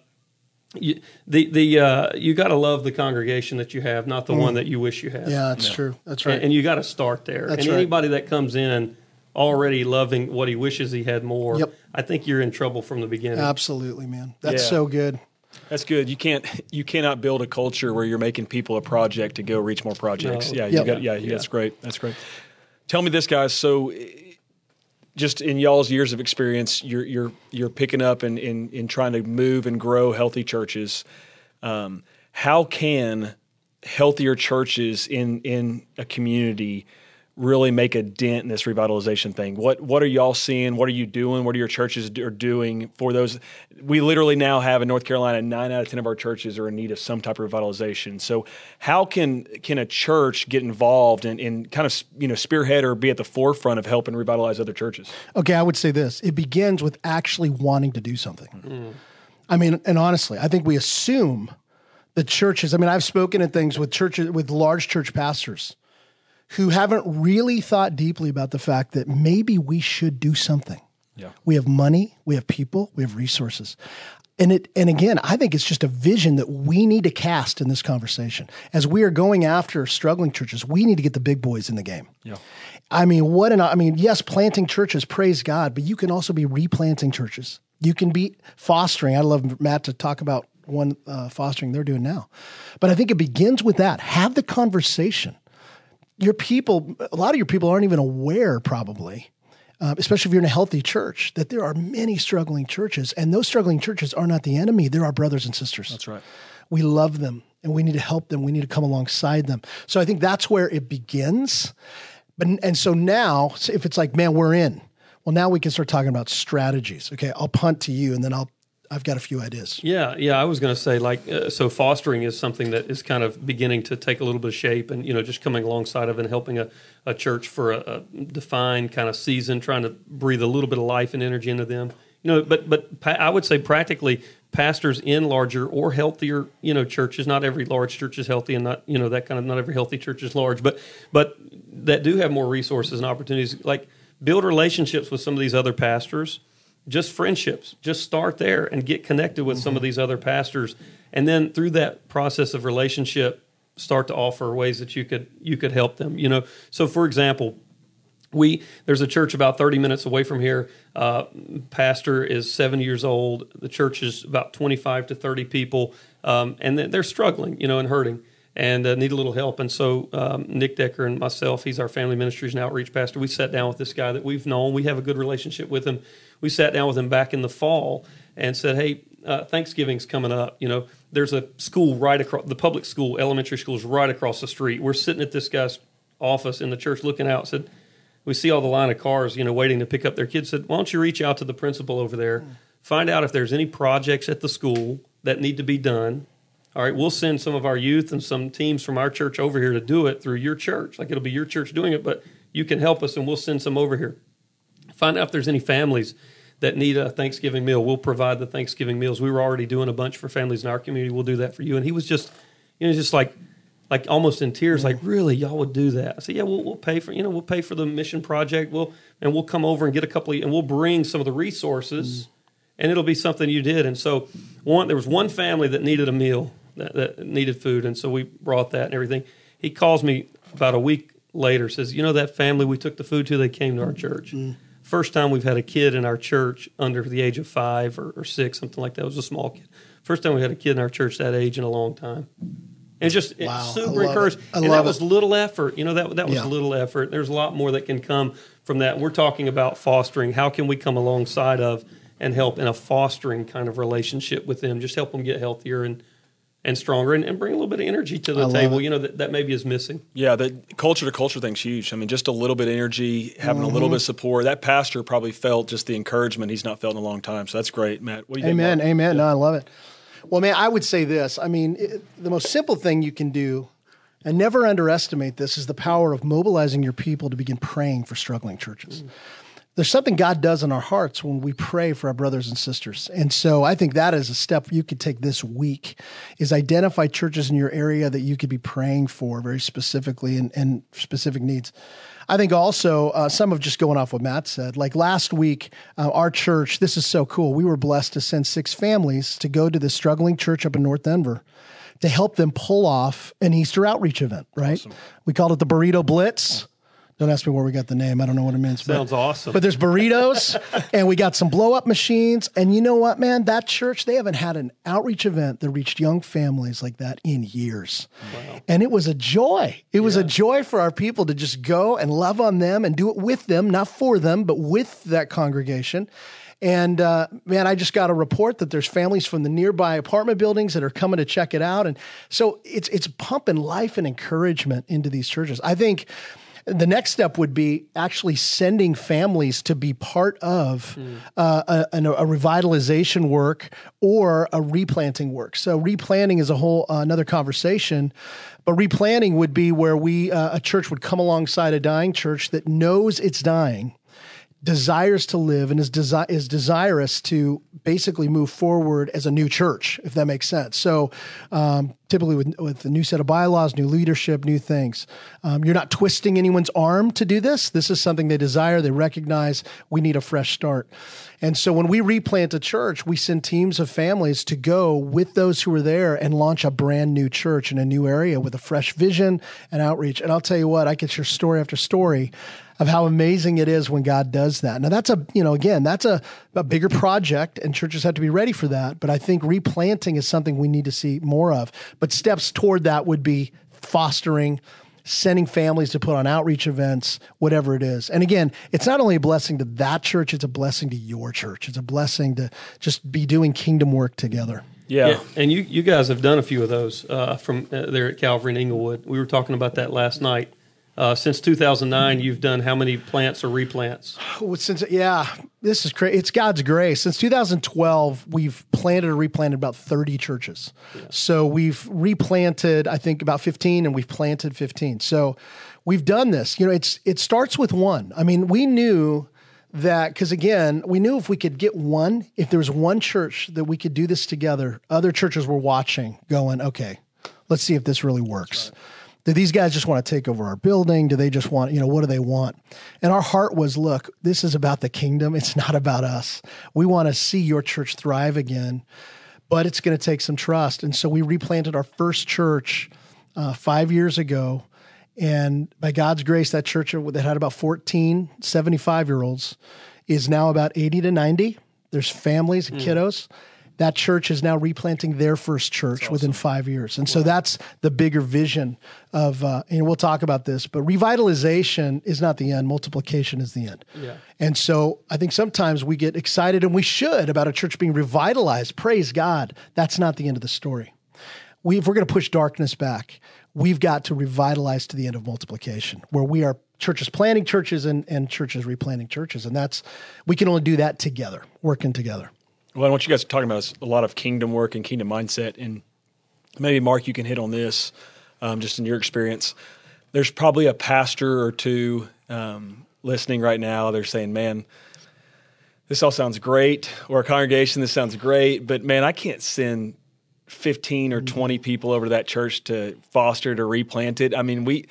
[0.75, 4.35] you, the the uh, you got to love the congregation that you have, not the
[4.35, 5.27] one that you wish you had.
[5.27, 5.31] Mm.
[5.31, 5.95] Yeah, that's true.
[6.05, 6.35] That's right.
[6.35, 7.47] And, and you got to start there.
[7.47, 7.77] That's and right.
[7.77, 8.97] anybody that comes in
[9.37, 11.73] already loving what he wishes he had more, Yep.
[11.95, 13.39] I think you're in trouble from the beginning.
[13.39, 14.35] Absolutely, man.
[14.41, 14.69] That's Yeah.
[14.69, 15.21] so good.
[15.69, 16.09] That's good.
[16.09, 19.59] You can't you cannot build a culture where you're making people a project to go
[19.59, 20.53] reach more projects.
[20.53, 20.59] No.
[20.59, 20.87] Yeah, you Yep.
[20.87, 21.81] got yeah, that's great.
[21.83, 22.15] That's great.
[22.89, 23.93] Tell me this guys, so
[25.17, 29.13] just in y'all's years of experience, you're you're you're picking up and in, in trying
[29.13, 31.05] to move and grow healthy churches.
[31.63, 33.35] Um, how can
[33.83, 36.87] healthier churches in in a community
[37.37, 39.55] really make a dent in this revitalization thing?
[39.57, 40.77] What what are y'all seeing?
[40.77, 41.45] What are you doing?
[41.45, 43.41] What are your churches do- are doing for those?
[43.81, 46.69] We literally now have in North Carolina nine out of ten of our churches are
[46.69, 48.21] in need of some type of revitalization.
[48.21, 48.45] So
[48.79, 52.95] how can can a church get involved and, and kind of you know spearhead or
[52.95, 55.11] be at the forefront of helping revitalize other churches?
[55.35, 56.21] Okay, I would say this.
[56.21, 58.95] It begins with actually wanting to do something.
[59.49, 61.51] I mean, and honestly, I think we assume
[62.15, 65.77] the churches, I mean, I've spoken at things with churches with large church pastors
[66.57, 70.81] who haven't really thought deeply about the fact that maybe we should do something.
[71.17, 71.31] Yeah.
[71.45, 73.77] We have money, we have people, we have resources.
[74.39, 77.61] And it and again, I think it's just a vision that we need to cast
[77.61, 78.49] in this conversation.
[78.73, 81.77] As we are going after struggling churches, we need to get the big boys in
[81.77, 82.09] the game.
[82.25, 82.37] Yeah.
[82.91, 86.33] I mean, what an I mean, yes, planting churches, praise God, but you can also
[86.33, 87.61] be replanting churches.
[87.81, 89.17] You can be fostering.
[89.17, 92.29] I'd love Matt to talk about one uh, fostering they're doing now.
[92.81, 94.01] But I think it begins with that.
[94.01, 95.37] Have the conversation.
[96.23, 99.31] Your people, a lot of your people aren't even aware, probably,
[99.81, 103.35] uh, especially if you're in a healthy church, that there are many struggling churches, and
[103.35, 105.91] those struggling churches are not the enemy; they're our brothers and sisters.
[105.91, 106.23] That's right.
[106.71, 108.45] We love them, and we need to help them.
[108.45, 109.63] We need to come alongside them.
[109.87, 111.75] So I think that's where it begins.
[112.39, 114.81] But and so now, if it's like, man, we're in.
[115.25, 117.13] Well, now we can start talking about strategies.
[117.13, 118.51] Okay, I'll punt to you, and then I'll.
[118.93, 119.81] I've got a few ideas.
[119.83, 120.39] Yeah, yeah.
[120.39, 121.71] I was going to say like uh, so.
[121.71, 124.91] Fostering is something that is kind of beginning to take a little bit of shape,
[124.91, 126.69] and you know, just coming alongside of and helping a,
[127.07, 130.79] a church for a, a defined kind of season, trying to breathe a little bit
[130.79, 131.91] of life and energy into them.
[132.23, 136.75] You know, but but pa- I would say practically pastors in larger or healthier you
[136.75, 137.27] know churches.
[137.27, 139.73] Not every large church is healthy, and not you know that kind of not every
[139.73, 140.79] healthy church is large, but
[141.13, 141.39] but
[141.73, 143.65] that do have more resources and opportunities.
[143.65, 143.89] Like
[144.23, 146.41] build relationships with some of these other pastors
[146.89, 147.77] just friendships.
[147.81, 150.75] Just start there and get connected with some of these other pastors.
[151.13, 155.57] And then through that process of relationship start to offer ways that you could you
[155.57, 156.45] could help them you know?
[156.71, 157.57] So for example
[158.33, 160.71] we there's a church about 30 minutes away from here.
[160.97, 161.25] Uh,
[161.71, 163.51] pastor is 70 years old.
[163.59, 167.79] The church is about 25 to 30 people um, and they're- they're struggling you know
[167.79, 168.21] and hurting
[168.55, 169.59] and uh, need a little help.
[169.59, 173.19] And so um, nick decker and myself he's our family ministries and outreach pastor.
[173.21, 174.75] We sat down with this guy that we've known.
[174.75, 176.01] We have a good relationship with him
[176.43, 178.05] we sat down with him back in the fall
[178.37, 182.55] and said hey uh, thanksgiving's coming up you know there's a school right across the
[182.55, 185.79] public school elementary school is right across the street we're sitting at this guy's
[186.21, 187.71] office in the church looking out said
[188.25, 190.51] we see all the line of cars, you know, waiting to pick up their kids.
[190.51, 192.45] Said, why don't you reach out to the principal over there,
[192.83, 196.27] find out if there's any projects at the school that need to be done,
[196.75, 199.59] all right, we'll send some of our youth and some teams from our church over
[199.59, 200.99] here to do it through your church.
[200.99, 203.61] Like it'll be your church doing it, but you can help us and we'll send
[203.61, 204.17] some over here.
[205.03, 206.15] Find out if there's any families
[206.61, 207.85] that need a Thanksgiving meal.
[207.85, 209.21] We'll provide the Thanksgiving meals.
[209.21, 211.13] We were already doing a bunch for families in our community.
[211.13, 211.77] We'll do that for you.
[211.77, 212.31] And he was just,
[212.79, 213.37] you know, just like,
[213.91, 216.15] like almost in tears, like really, y'all would do that.
[216.19, 218.71] I said, yeah, we'll, we'll pay for, you know, we'll pay for the mission project.
[218.71, 221.25] We'll and we'll come over and get a couple, of, and we'll bring some of
[221.25, 222.29] the resources,
[222.79, 223.85] and it'll be something you did.
[223.85, 224.29] And so,
[224.63, 228.09] one there was one family that needed a meal, that, that needed food, and so
[228.09, 229.25] we brought that and everything.
[229.59, 233.05] He calls me about a week later, says, you know that family we took the
[233.05, 234.33] food to, they came to our church.
[234.33, 234.62] Mm-hmm.
[234.93, 238.11] First time we've had a kid in our church under the age of five or,
[238.15, 239.01] or six, something like that.
[239.01, 239.67] It was a small kid.
[240.03, 242.29] First time we had a kid in our church that age in a long time.
[243.01, 244.37] And just it's Wow, super encouraged.
[244.39, 244.45] it.
[244.53, 245.05] And that was it.
[245.05, 245.79] little effort.
[245.79, 246.45] You know, that that was Yeah.
[246.45, 247.11] little effort.
[247.11, 249.01] There's a lot more that can come from that.
[249.01, 250.35] We're talking about fostering.
[250.35, 251.87] How can we come alongside of
[252.21, 254.79] and help in a fostering kind of relationship with them?
[254.79, 256.03] Just help them get healthier and
[256.65, 258.77] and stronger and, and bring a little bit of energy to the I table.
[258.77, 258.85] Mm-hmm.
[258.85, 260.01] you know, that, that maybe is missing.
[260.15, 261.93] Yeah, the culture to culture thing's huge.
[261.93, 263.95] I mean, just a little bit of energy, having a little Mm-hmm.
[263.95, 264.45] bit of support.
[264.45, 267.49] That pastor probably felt just the encouragement he's not felt in a long time.
[267.49, 268.29] So that's great, Matt.
[268.29, 268.61] What do you think?
[268.61, 268.79] Amen.
[268.79, 268.87] Mark?
[268.89, 269.17] Amen.
[269.17, 269.69] No, I love it.
[270.25, 271.37] Well, man, I would say this.
[271.39, 273.69] I mean, it, the most simple thing you can do,
[274.25, 278.15] and never underestimate this, is the power of mobilizing your people to begin praying for
[278.15, 279.03] struggling churches.
[279.75, 283.09] There's something God does in our hearts when we pray for our brothers and sisters.
[283.15, 285.99] And so I think that is a step you could take this week
[286.39, 290.53] is identify churches in your area that you could be praying for very specifically and,
[290.55, 291.73] and specific needs.
[292.29, 294.77] I think also uh, some of just going off what Matt said.
[294.77, 297.55] Like last week, uh, our church, this is so cool.
[297.55, 300.83] We were blessed to send six families to go to this struggling church up in
[300.83, 301.43] North Denver
[302.01, 304.85] to help them pull off an Easter outreach event, right?
[305.25, 306.67] We called it the Burrito Blitz.
[307.23, 308.21] Don't ask me where we got the name.
[308.21, 308.83] I don't know what it means.
[308.83, 309.53] but- Sounds awesome.
[309.53, 310.61] But there's burritos
[310.93, 312.51] and we got some blow up machines.
[312.57, 313.45] And you know what, man?
[313.45, 317.45] That church, they haven't had an outreach event that reached young families like that in
[317.45, 318.09] years.
[318.35, 318.61] Wow.
[318.67, 319.85] And it was a joy.
[319.93, 322.97] It was a joy for our people to just go and love on them and
[322.97, 326.09] do it with them, not for them, but with that congregation.
[326.61, 330.39] And uh, man, I just got a report that there's families from the nearby apartment
[330.39, 334.07] buildings that are coming to check it out, and so it's it's pumping life and
[334.07, 335.61] encouragement into these churches.
[335.65, 336.07] I think
[336.65, 340.97] the next step would be actually sending families to be part of
[341.37, 343.71] uh, a, a revitalization work
[344.01, 345.57] or a replanting work.
[345.57, 348.13] So replanting is a whole uh, another conversation,
[348.65, 352.51] but replanting would be where we uh, a church would come alongside a dying church
[352.51, 353.97] that knows it's dying
[354.65, 359.49] desires to live and is desi- is desirous to basically move forward as a new
[359.49, 360.77] church, if that makes sense.
[360.77, 361.11] So,
[361.51, 365.07] um, typically with with a new set of bylaws, new leadership, new things,
[365.43, 367.71] um, you're not twisting anyone's arm to do this.
[367.71, 368.83] This is something they desire.
[368.83, 370.87] They recognize we need a fresh start.
[371.41, 375.33] And so when we replant a church, we send teams of families to go with
[375.33, 378.55] those who are there and launch a brand new church in a new area with
[378.55, 379.41] a fresh vision
[379.73, 380.21] and outreach.
[380.21, 382.31] And I'll tell you what, I get your story after story
[382.79, 384.81] of how amazing it is when God does that.
[384.81, 386.21] Now that's a, you know, again, that's a,
[386.55, 388.99] a bigger project and churches have to be ready for that.
[388.99, 391.71] But I think replanting is something we need to see more of.
[392.03, 394.61] But steps toward that would be fostering,
[395.05, 398.11] sending families to put on outreach events, whatever it is.
[398.11, 401.31] And again, it's not only a blessing to that church, it's a blessing to your
[401.31, 401.69] church.
[401.69, 404.65] It's a blessing to just be doing kingdom work together.
[404.89, 405.11] Yeah.
[405.11, 408.09] Yeah, and you, you guys have done a few of those uh, from uh, there
[408.09, 409.07] at Calvary and Englewood.
[409.07, 410.53] We were talking about that last night.
[410.95, 414.19] Uh, since 2009, you've done how many plants or replants?
[414.41, 415.27] Well, Since yeah,
[415.63, 416.19] this is crazy.
[416.19, 417.01] It's God's grace.
[417.01, 420.75] Since 2012, we've planted or replanted about 30 churches.
[421.09, 425.01] So we've replanted, I think, about 15, and we've planted 15.
[425.01, 425.37] So
[425.87, 426.61] we've done this.
[426.61, 428.13] You know, it's it starts with one.
[428.15, 429.29] I mean, we knew
[429.73, 433.49] that because again, we knew if we could get one, if there was one church
[433.55, 437.01] that we could do this together, other churches were watching, going, okay,
[437.49, 438.73] let's see if this really works.
[439.25, 441.07] Do these guys just want to take over our building?
[441.07, 442.57] Do they just want, you know, what do they want?
[443.01, 445.37] And our heart was, look, this is about the kingdom.
[445.37, 446.43] It's not about us.
[446.75, 448.83] We want to see your church thrive again,
[449.49, 450.83] but it's going to take some trust.
[450.83, 452.91] And so we replanted our first church
[453.37, 454.65] uh, five years ago.
[455.17, 459.57] And by God's grace, that church that had about 14 75 year olds
[460.07, 461.59] is now about 80 to 90.
[461.91, 463.29] There's families and kiddos.
[463.79, 466.99] That church is now replanting their first church within five years.
[466.99, 468.77] And so that's the bigger vision
[469.13, 473.55] of, uh, and we'll talk about this, but revitalization is not the end, multiplication is
[473.55, 473.85] the end.
[473.95, 474.17] Yeah.
[474.39, 477.93] And so I think sometimes we get excited, and we should, about a church being
[477.93, 478.77] revitalized.
[478.77, 479.55] Praise God.
[479.75, 480.93] That's not the end of the story
[481.63, 483.21] we, if we're going to push darkness back,
[483.55, 487.85] we've got to revitalize to the end of multiplication, where we are churches planting churches
[487.85, 489.47] and, and churches replanting churches.
[489.47, 489.83] And that's,
[490.27, 492.31] we can only do that together, working together.
[492.75, 495.09] Well, what you guys are talking about is a lot of kingdom work and kingdom
[495.09, 495.57] mindset.
[495.59, 495.83] And
[496.59, 497.93] maybe Mark, you can hit on this,
[498.41, 499.55] um, just in your experience.
[500.13, 503.91] There's probably a pastor or two um, listening right now.
[503.91, 504.65] They're saying, "Man,
[505.89, 509.95] this all sounds great," or a congregation, "This sounds great," but man, I can't send
[510.47, 514.35] 15 or 20 people over to that church to foster to replant it.
[514.35, 514.87] I mean, we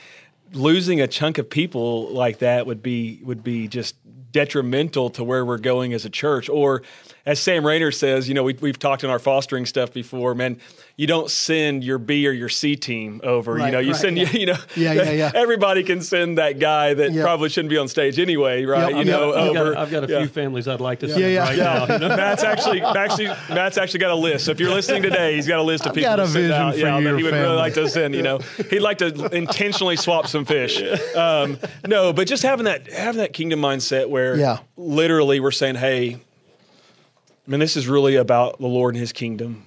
[0.54, 3.96] losing a chunk of people like that would be would be just
[4.32, 6.50] detrimental to where we're going as a church.
[6.50, 6.84] Or
[7.26, 10.60] as Sam Rainer says, you know, we, we've talked in our fostering stuff before, man,
[10.96, 13.54] you don't send your B or your C team over.
[13.54, 14.30] Right, you know, you right, send yeah.
[14.34, 15.32] you know, Yeah, yeah, yeah.
[15.36, 17.24] Everybody can send that guy that Yeah.
[17.24, 18.92] probably shouldn't be on stage anyway, right?
[18.92, 19.78] Yeah, you know, I've got, over.
[19.78, 20.20] I've got a yeah.
[20.20, 21.40] few families I'd like to send Yeah, yeah.
[21.44, 21.64] right Yeah.
[21.88, 21.94] now.
[21.94, 22.08] you know?
[22.18, 24.46] Matt's actually, actually, Matt's actually got a list.
[24.46, 26.28] So if you're listening today, he's got a list of I've people got to a
[26.28, 26.74] send vision out.
[26.74, 28.16] for yeah, your that he would really like to send.
[28.16, 30.82] You know, he'd like to intentionally swap some fish.
[31.16, 31.58] Um,
[31.88, 34.58] no, but just having that having that kingdom mindset where Yeah.
[34.78, 36.18] literally we're saying, hey,
[37.48, 39.66] I mean, this is really about the Lord and His kingdom.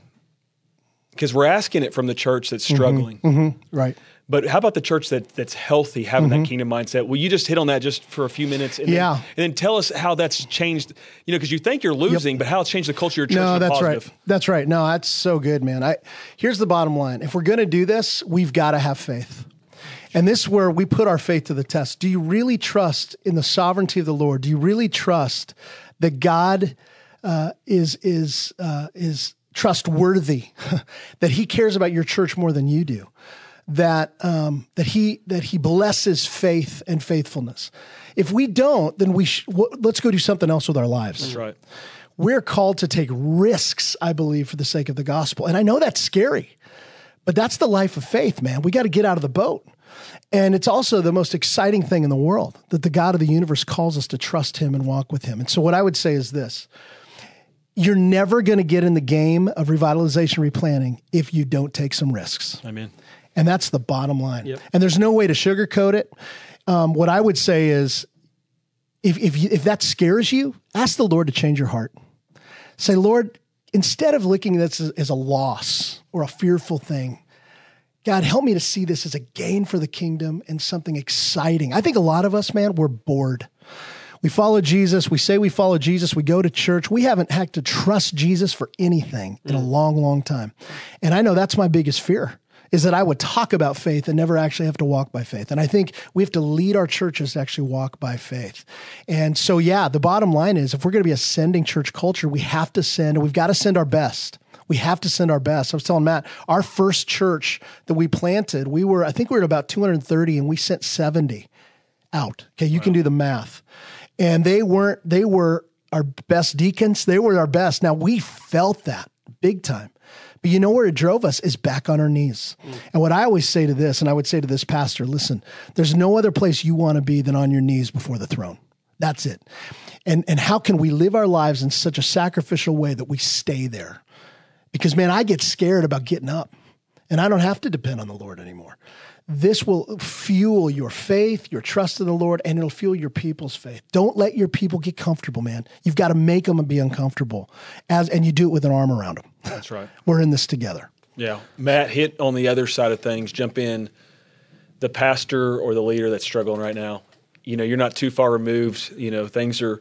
[1.11, 2.75] Because we're asking it from the church that's Mm-hmm.
[2.75, 3.61] struggling.
[3.71, 3.97] Right.
[4.27, 7.07] But how about the church that that's healthy, having that kingdom mindset?
[7.07, 8.79] Will you just hit on that just for a few minutes?
[8.79, 8.95] And Mm-hmm.
[8.97, 9.13] Yeah.
[9.15, 10.95] Then, and then tell us how that's changed.
[11.27, 13.37] You know, because you think you're losing, but how it's changed the culture of your
[13.39, 13.45] church.
[13.45, 14.07] No, that's positive.
[14.09, 14.19] right.
[14.27, 14.67] That's right.
[14.67, 15.85] No, that's so good, man.
[15.85, 15.97] I
[16.37, 17.21] here's the bottom line.
[17.23, 19.45] If we're going to do this, we've got to have faith.
[20.15, 21.99] And this is where we put our faith to the test.
[22.01, 24.41] Do you really trust in the sovereignty of the Lord?
[24.43, 25.55] Do you really trust
[26.01, 26.77] that God
[27.25, 30.45] uh, is is uh, is trustworthy?
[31.21, 33.09] that He cares about your church more than you do?
[33.67, 37.71] That um, that He that He blesses faith and faithfulness.
[38.15, 41.21] If we don't, then we sh- w- let's go do something else with our lives
[41.21, 41.57] That's right.
[42.17, 45.47] we're called to take risks, I believe, for the sake of the gospel.
[45.47, 46.57] And I know that's scary,
[47.25, 48.63] but that's the life of faith, man.
[48.63, 49.67] We got to get out of the boat.
[50.33, 53.27] And it's also the most exciting thing in the world that the God of the
[53.27, 55.41] universe calls us to trust him and walk with him.
[55.41, 56.69] And so, what I would say is this
[57.77, 61.95] you're never going to get in the game of revitalization replanting if you don't take
[61.95, 62.61] some risks.
[62.65, 62.91] Amen.
[63.37, 64.47] And that's the bottom line.
[64.47, 64.61] Yep.
[64.73, 66.13] And there's no way to sugarcoat it.
[66.67, 68.07] Um, what I would say is
[69.03, 71.93] if, if, you, if that scares you, ask the Lord to change your heart.
[72.77, 73.39] Say, Lord,
[73.73, 77.19] instead of looking at this as, as a loss or a fearful thing,
[78.05, 81.73] God, help me to see this as a gain for the kingdom and something exciting.
[81.73, 83.49] I think a lot of us, man, we're bored.
[84.25, 85.11] We follow Jesus.
[85.11, 86.17] We say we follow Jesus.
[86.17, 86.91] We go to church.
[86.91, 89.69] We haven't had to trust Jesus for anything in a mm.
[89.69, 90.53] long, long time.
[91.03, 92.41] And I know that's my biggest fear
[92.73, 95.53] is that I would talk about faith and never actually have to walk by faith.
[95.53, 98.65] And I think we have to lead our churches to actually walk by faith.
[99.07, 102.27] And so, yeah, the bottom line is if we're going to be ascending church culture,
[102.27, 104.39] we have to send, and we've got to send our best.
[104.69, 105.75] We have to send our best.
[105.75, 109.39] I was telling Matt, our first church that we planted, we were, I think we
[109.39, 111.47] were about 230 and we sent 70
[112.15, 112.47] out.
[112.55, 113.63] Okay, you can do the math.
[114.19, 117.05] And they weren't, they were our best deacons.
[117.05, 117.83] They were our best.
[117.83, 119.91] Now we felt that big time.
[120.43, 122.57] But you know where it drove us is back on our knees.
[122.93, 125.43] And what I always say to this, and I would say to this pastor, listen,
[125.75, 128.59] there's no other place you want to be than on your knees before the throne.
[128.99, 129.43] That's it.
[130.05, 133.17] And and how can we live our lives in such a sacrificial way that we
[133.17, 134.03] stay there?
[134.71, 136.55] Because man, I get scared about getting up.
[137.11, 138.79] And I don't have to depend on the Lord anymore.
[139.27, 143.57] This will fuel your faith, your trust in the Lord, and it'll fuel your people's
[143.57, 143.81] faith.
[143.91, 145.67] Don't let your people get comfortable, man.
[145.83, 147.49] You've got to make them be uncomfortable,
[147.89, 149.25] as and you do it with an arm around them.
[149.43, 149.89] That's right.
[150.07, 150.91] We're in this together.
[151.17, 151.41] Yeah.
[151.57, 153.33] Matt, hit on the other side of things.
[153.33, 153.89] Jump in.
[154.81, 157.03] The pastor or the leader that's struggling right now.
[157.45, 158.93] You know, you're not too far removed.
[158.97, 159.81] You know, things are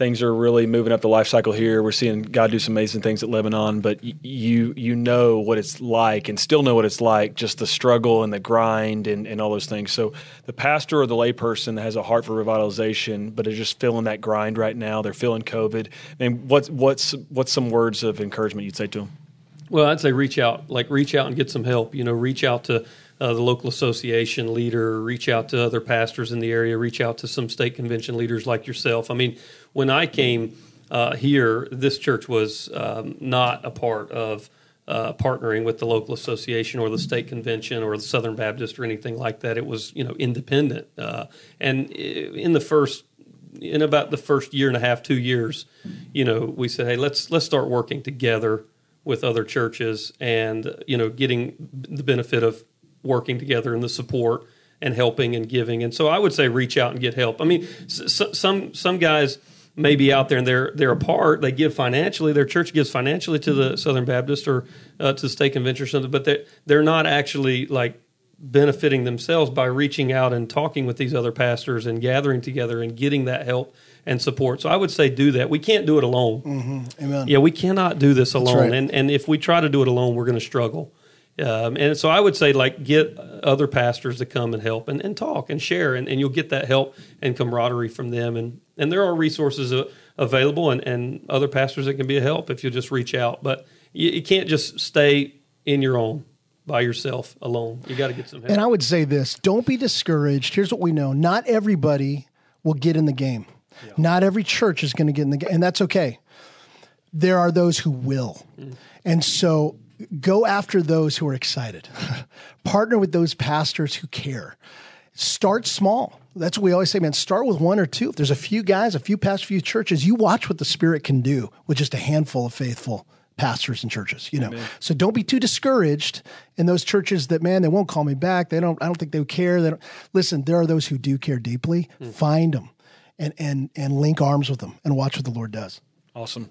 [0.00, 1.82] things are really moving up the life cycle here.
[1.82, 5.58] We're seeing God do some amazing things at Lebanon, but y- you you know what
[5.58, 9.26] it's like and still know what it's like, just the struggle and the grind and,
[9.26, 9.92] and all those things.
[9.92, 10.14] So
[10.46, 14.04] the pastor or the layperson that has a heart for revitalization, but is just feeling
[14.04, 15.02] that grind right now.
[15.02, 15.88] They're feeling COVID.
[15.88, 19.10] I mean, what's what's what's some words of encouragement you'd say to them?
[19.68, 21.94] Well, I'd say reach out, like reach out and get some help.
[21.94, 22.86] You know, reach out to
[23.20, 27.18] uh, the local association leader, reach out to other pastors in the area, reach out
[27.18, 29.10] to some state convention leaders like yourself.
[29.10, 29.36] I mean,
[29.72, 30.56] when I came
[30.90, 34.48] uh, here, this church was um, not a part of
[34.88, 38.84] uh, partnering with the local association or the state convention or the Southern Baptist or
[38.84, 39.56] anything like that.
[39.56, 40.88] It was, you know, independent.
[40.98, 41.26] Uh,
[41.60, 43.04] and in the first
[43.60, 45.66] in about the first year and a half, two years,
[46.12, 48.64] you know, we said, hey, let's let's start working together
[49.04, 52.64] with other churches, and you know, getting the benefit of
[53.02, 54.44] working together and the support
[54.80, 55.82] and helping and giving.
[55.82, 57.40] And so, I would say, reach out and get help.
[57.40, 59.38] I mean, some some guys
[59.76, 61.40] may be out there and they're they're apart.
[61.40, 62.32] They give financially.
[62.32, 64.64] Their church gives financially to the Southern Baptist or
[64.98, 68.00] uh, to the state convention or something, but they they're not actually like
[68.38, 72.96] benefiting themselves by reaching out and talking with these other pastors and gathering together and
[72.96, 73.74] getting that help
[74.06, 74.62] and support.
[74.62, 75.50] So I would say do that.
[75.50, 76.86] We can't do it alone.
[77.02, 77.28] Amen.
[77.28, 78.56] Yeah, we cannot do this alone.
[78.56, 78.72] right.
[78.72, 80.92] And and if we try to do it alone, we're going to struggle.
[81.38, 85.00] Um, and so I would say, like, get other pastors to come and help and,
[85.00, 88.36] and talk and share, and, and you'll get that help and camaraderie from them.
[88.36, 89.84] And, and there are resources uh,
[90.18, 93.42] available and, and other pastors that can be a help if you just reach out.
[93.42, 96.24] But you, you can't just stay in your own
[96.66, 97.82] by yourself alone.
[97.86, 98.50] You got to get some help.
[98.50, 100.54] And I would say this don't be discouraged.
[100.54, 102.28] Here's what we know not everybody
[102.62, 103.46] will get in the game,
[103.86, 103.92] yeah.
[103.96, 106.18] not every church is going to get in the game, and that's okay.
[107.12, 108.46] There are those who will.
[108.58, 108.76] Mm.
[109.04, 109.76] And so
[110.20, 111.88] go after those who are excited.
[112.64, 114.56] Partner with those pastors who care.
[115.12, 116.20] Start small.
[116.36, 117.12] That's what we always say, man.
[117.12, 118.10] Start with one or two.
[118.10, 121.02] If there's a few guys, a few past few churches, you watch what the Spirit
[121.02, 124.48] can do with just a handful of faithful pastors and churches, you know.
[124.48, 124.68] Amen.
[124.78, 126.22] So don't be too discouraged
[126.56, 128.50] in those churches that man, they won't call me back.
[128.50, 129.60] They don't I don't think they would care.
[129.60, 129.82] They don't
[130.12, 131.88] listen, there are those who do care deeply.
[132.00, 132.12] Mm.
[132.12, 132.70] Find them
[133.18, 135.80] and and and link arms with them and watch what the Lord does.
[136.14, 136.50] Awesome.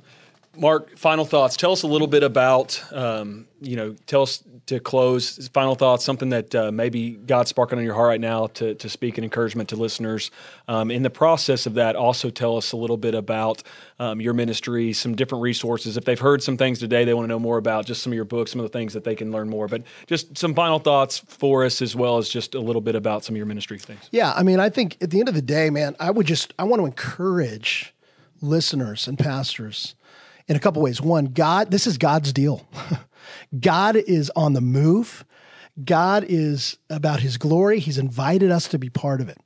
[0.60, 1.56] Mark, final thoughts.
[1.56, 6.06] Tell us a little bit about, um, you know, tell us to close, final thoughts,
[6.06, 9.24] something that uh, maybe God's sparking on your heart right now to, to speak an
[9.24, 10.30] encouragement to listeners.
[10.68, 13.64] Um, in the process of that, also tell us a little bit about
[14.00, 15.98] um, your ministry, some different resources.
[15.98, 18.16] If they've heard some things today they want to know more about, just some of
[18.16, 19.68] your books, some of the things that they can learn more.
[19.68, 23.24] But just some final thoughts for us, as well as just a little bit about
[23.24, 24.08] some of your ministry things.
[24.12, 24.34] Yeah.
[24.36, 26.66] I mean, I think at the end of the day, man, I would just, I
[26.66, 27.96] want to encourage
[28.42, 29.96] listeners and pastors
[30.50, 31.00] in a couple ways.
[31.00, 32.68] One, God, this is God's deal.
[33.60, 35.24] God is on the move.
[35.82, 37.80] God is about his glory.
[37.80, 39.38] He's invited us to be part of it.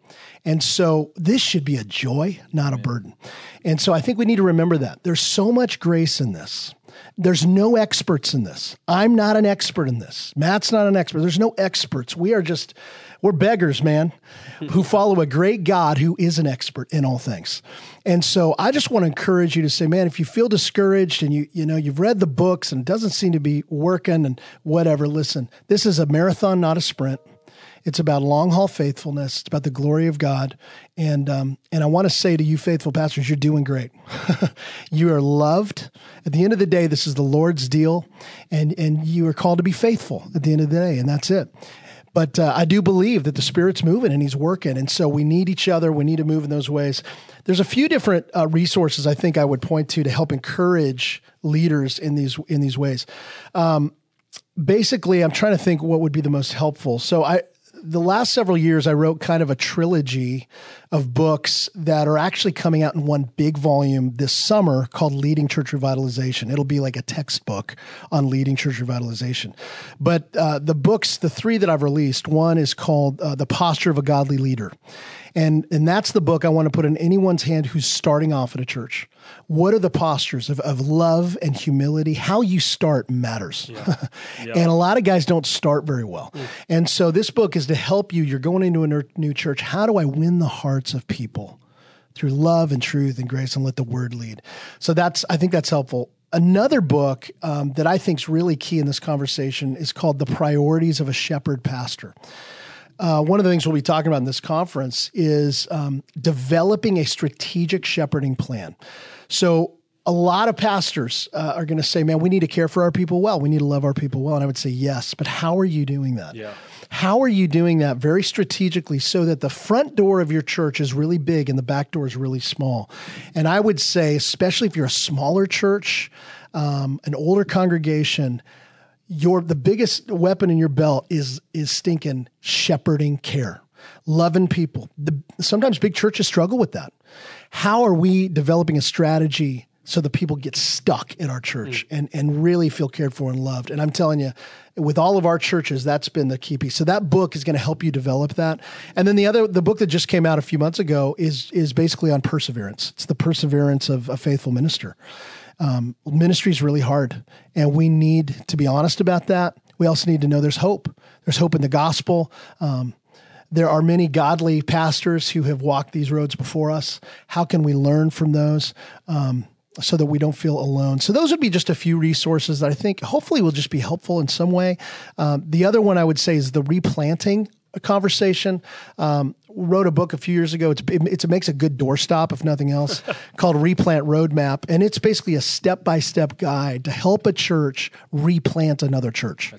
[0.43, 3.13] And so this should be a joy, not a burden.
[3.63, 5.03] And so I think we need to remember that.
[5.03, 6.73] There's so much grace in this.
[7.17, 8.75] There's no experts in this.
[8.87, 10.33] I'm not an expert in this.
[10.35, 11.19] Matt's not an expert.
[11.19, 12.17] There's no experts.
[12.17, 12.73] We are just,
[13.21, 14.13] we're beggars, man,
[14.71, 17.61] who follow a great God who is an expert in all things.
[18.05, 21.21] And so I just want to encourage you to say, man, if you feel discouraged
[21.21, 24.25] and you, you know, you've read the books and it doesn't seem to be working
[24.25, 27.19] and whatever, listen, this is a marathon, not a sprint.
[27.85, 29.39] It's about long haul faithfulness.
[29.39, 30.57] It's about the glory of God.
[30.97, 33.91] And um, and I want to say to you, faithful pastors, you're doing great.
[34.91, 35.89] you are loved.
[36.25, 38.05] At the end of the day, this is the Lord's deal,
[38.51, 41.09] and and you are called to be faithful at the end of the day, and
[41.09, 41.53] that's it.
[42.13, 45.23] But uh, I do believe that the Spirit's moving and He's working, and so we
[45.23, 45.91] need each other.
[45.91, 47.01] We need to move in those ways.
[47.45, 51.23] There's a few different uh, resources I think I would point to to help encourage
[51.41, 53.05] leaders in these in these ways.
[53.55, 53.93] Um,
[54.63, 56.99] basically, I'm trying to think what would be the most helpful.
[56.99, 57.41] So I
[57.85, 60.47] the last several years, I wrote kind of a trilogy
[60.89, 65.49] of books that are actually coming out in one big volume this summer called Leading
[65.49, 66.49] Church Revitalization.
[66.49, 67.75] It'll be like a textbook
[68.09, 69.53] on leading church revitalization.
[69.99, 73.91] But uh, the books, the three that I've released, one is called uh, The Posture
[73.91, 74.71] of a Godly Leader.
[75.35, 78.53] And, and that's the book I want to put in anyone's hand who's starting off
[78.53, 79.09] at a church.
[79.47, 82.13] What are the postures of, of love and humility?
[82.13, 83.69] How you start matters.
[83.69, 83.95] Yeah.
[84.43, 84.53] Yeah.
[84.55, 86.31] and a lot of guys don't start very well.
[86.33, 86.47] Mm.
[86.67, 88.23] And so this book is to help you.
[88.23, 89.61] You're going into a new church.
[89.61, 91.59] How do I win the hearts of people?
[92.13, 94.41] Through love and truth and grace, and let the word lead.
[94.79, 96.09] So that's, I think that's helpful.
[96.31, 100.25] Another book um, that I think is really key in this conversation is called The
[100.25, 102.13] Priorities of a Shepherd Pastor
[103.03, 106.97] uh, one of the things we'll be talking about in this conference is um, developing
[106.97, 108.77] a strategic shepherding plan.
[109.27, 109.73] So,
[110.05, 112.83] a lot of pastors uh, are going to say, man, we need to care for
[112.83, 113.39] our people well.
[113.39, 114.35] We need to love our people well.
[114.35, 116.35] And I would say, yes, but how are you doing that?
[116.35, 116.53] Yeah.
[116.89, 120.81] How are you doing that very strategically so that the front door of your church
[120.81, 122.89] is really big and the back door is really small?
[123.33, 126.11] And I would say, especially if you're a smaller church,
[126.53, 128.41] um, an older congregation,
[129.13, 133.61] your the biggest weapon in your belt is is stinking shepherding care.
[134.05, 134.89] Loving people.
[134.97, 136.93] The, sometimes big churches struggle with that.
[137.51, 141.97] How are we developing a strategy so the people get stuck in our church mm.
[141.97, 143.71] and and really feel cared for and loved?
[143.71, 144.31] And i'm telling you
[144.75, 146.75] with all of our churches that's been the key piece.
[146.75, 148.59] So that book is going to help you develop that.
[148.95, 151.51] And then the other the book that just came out a few months ago is
[151.51, 152.91] is basically on perseverance.
[152.95, 154.95] It's the perseverance of a faithful minister
[155.59, 157.23] um, ministry is really hard,
[157.55, 159.57] and we need to be honest about that.
[159.77, 160.93] We also need to know there's hope.
[161.25, 162.31] There's hope in the gospel.
[162.59, 162.93] Um,
[163.51, 166.99] there are many godly pastors who have walked these roads before us.
[167.27, 168.73] How can we learn from those?
[169.07, 169.47] Um,
[169.79, 170.99] so that we don't feel alone.
[170.99, 173.79] So those would be just a few resources that I think hopefully will just be
[173.79, 174.77] helpful in some way.
[175.17, 177.49] Um, the other one I would say is the replanting
[177.79, 178.61] conversation.
[178.97, 180.71] Um, wrote a book a few years ago.
[180.71, 183.03] It's, it, it makes a good doorstop, if nothing else,
[183.37, 187.91] called Replant Roadmap, and it's basically a step by step guide to help a church
[188.11, 189.53] replant another church.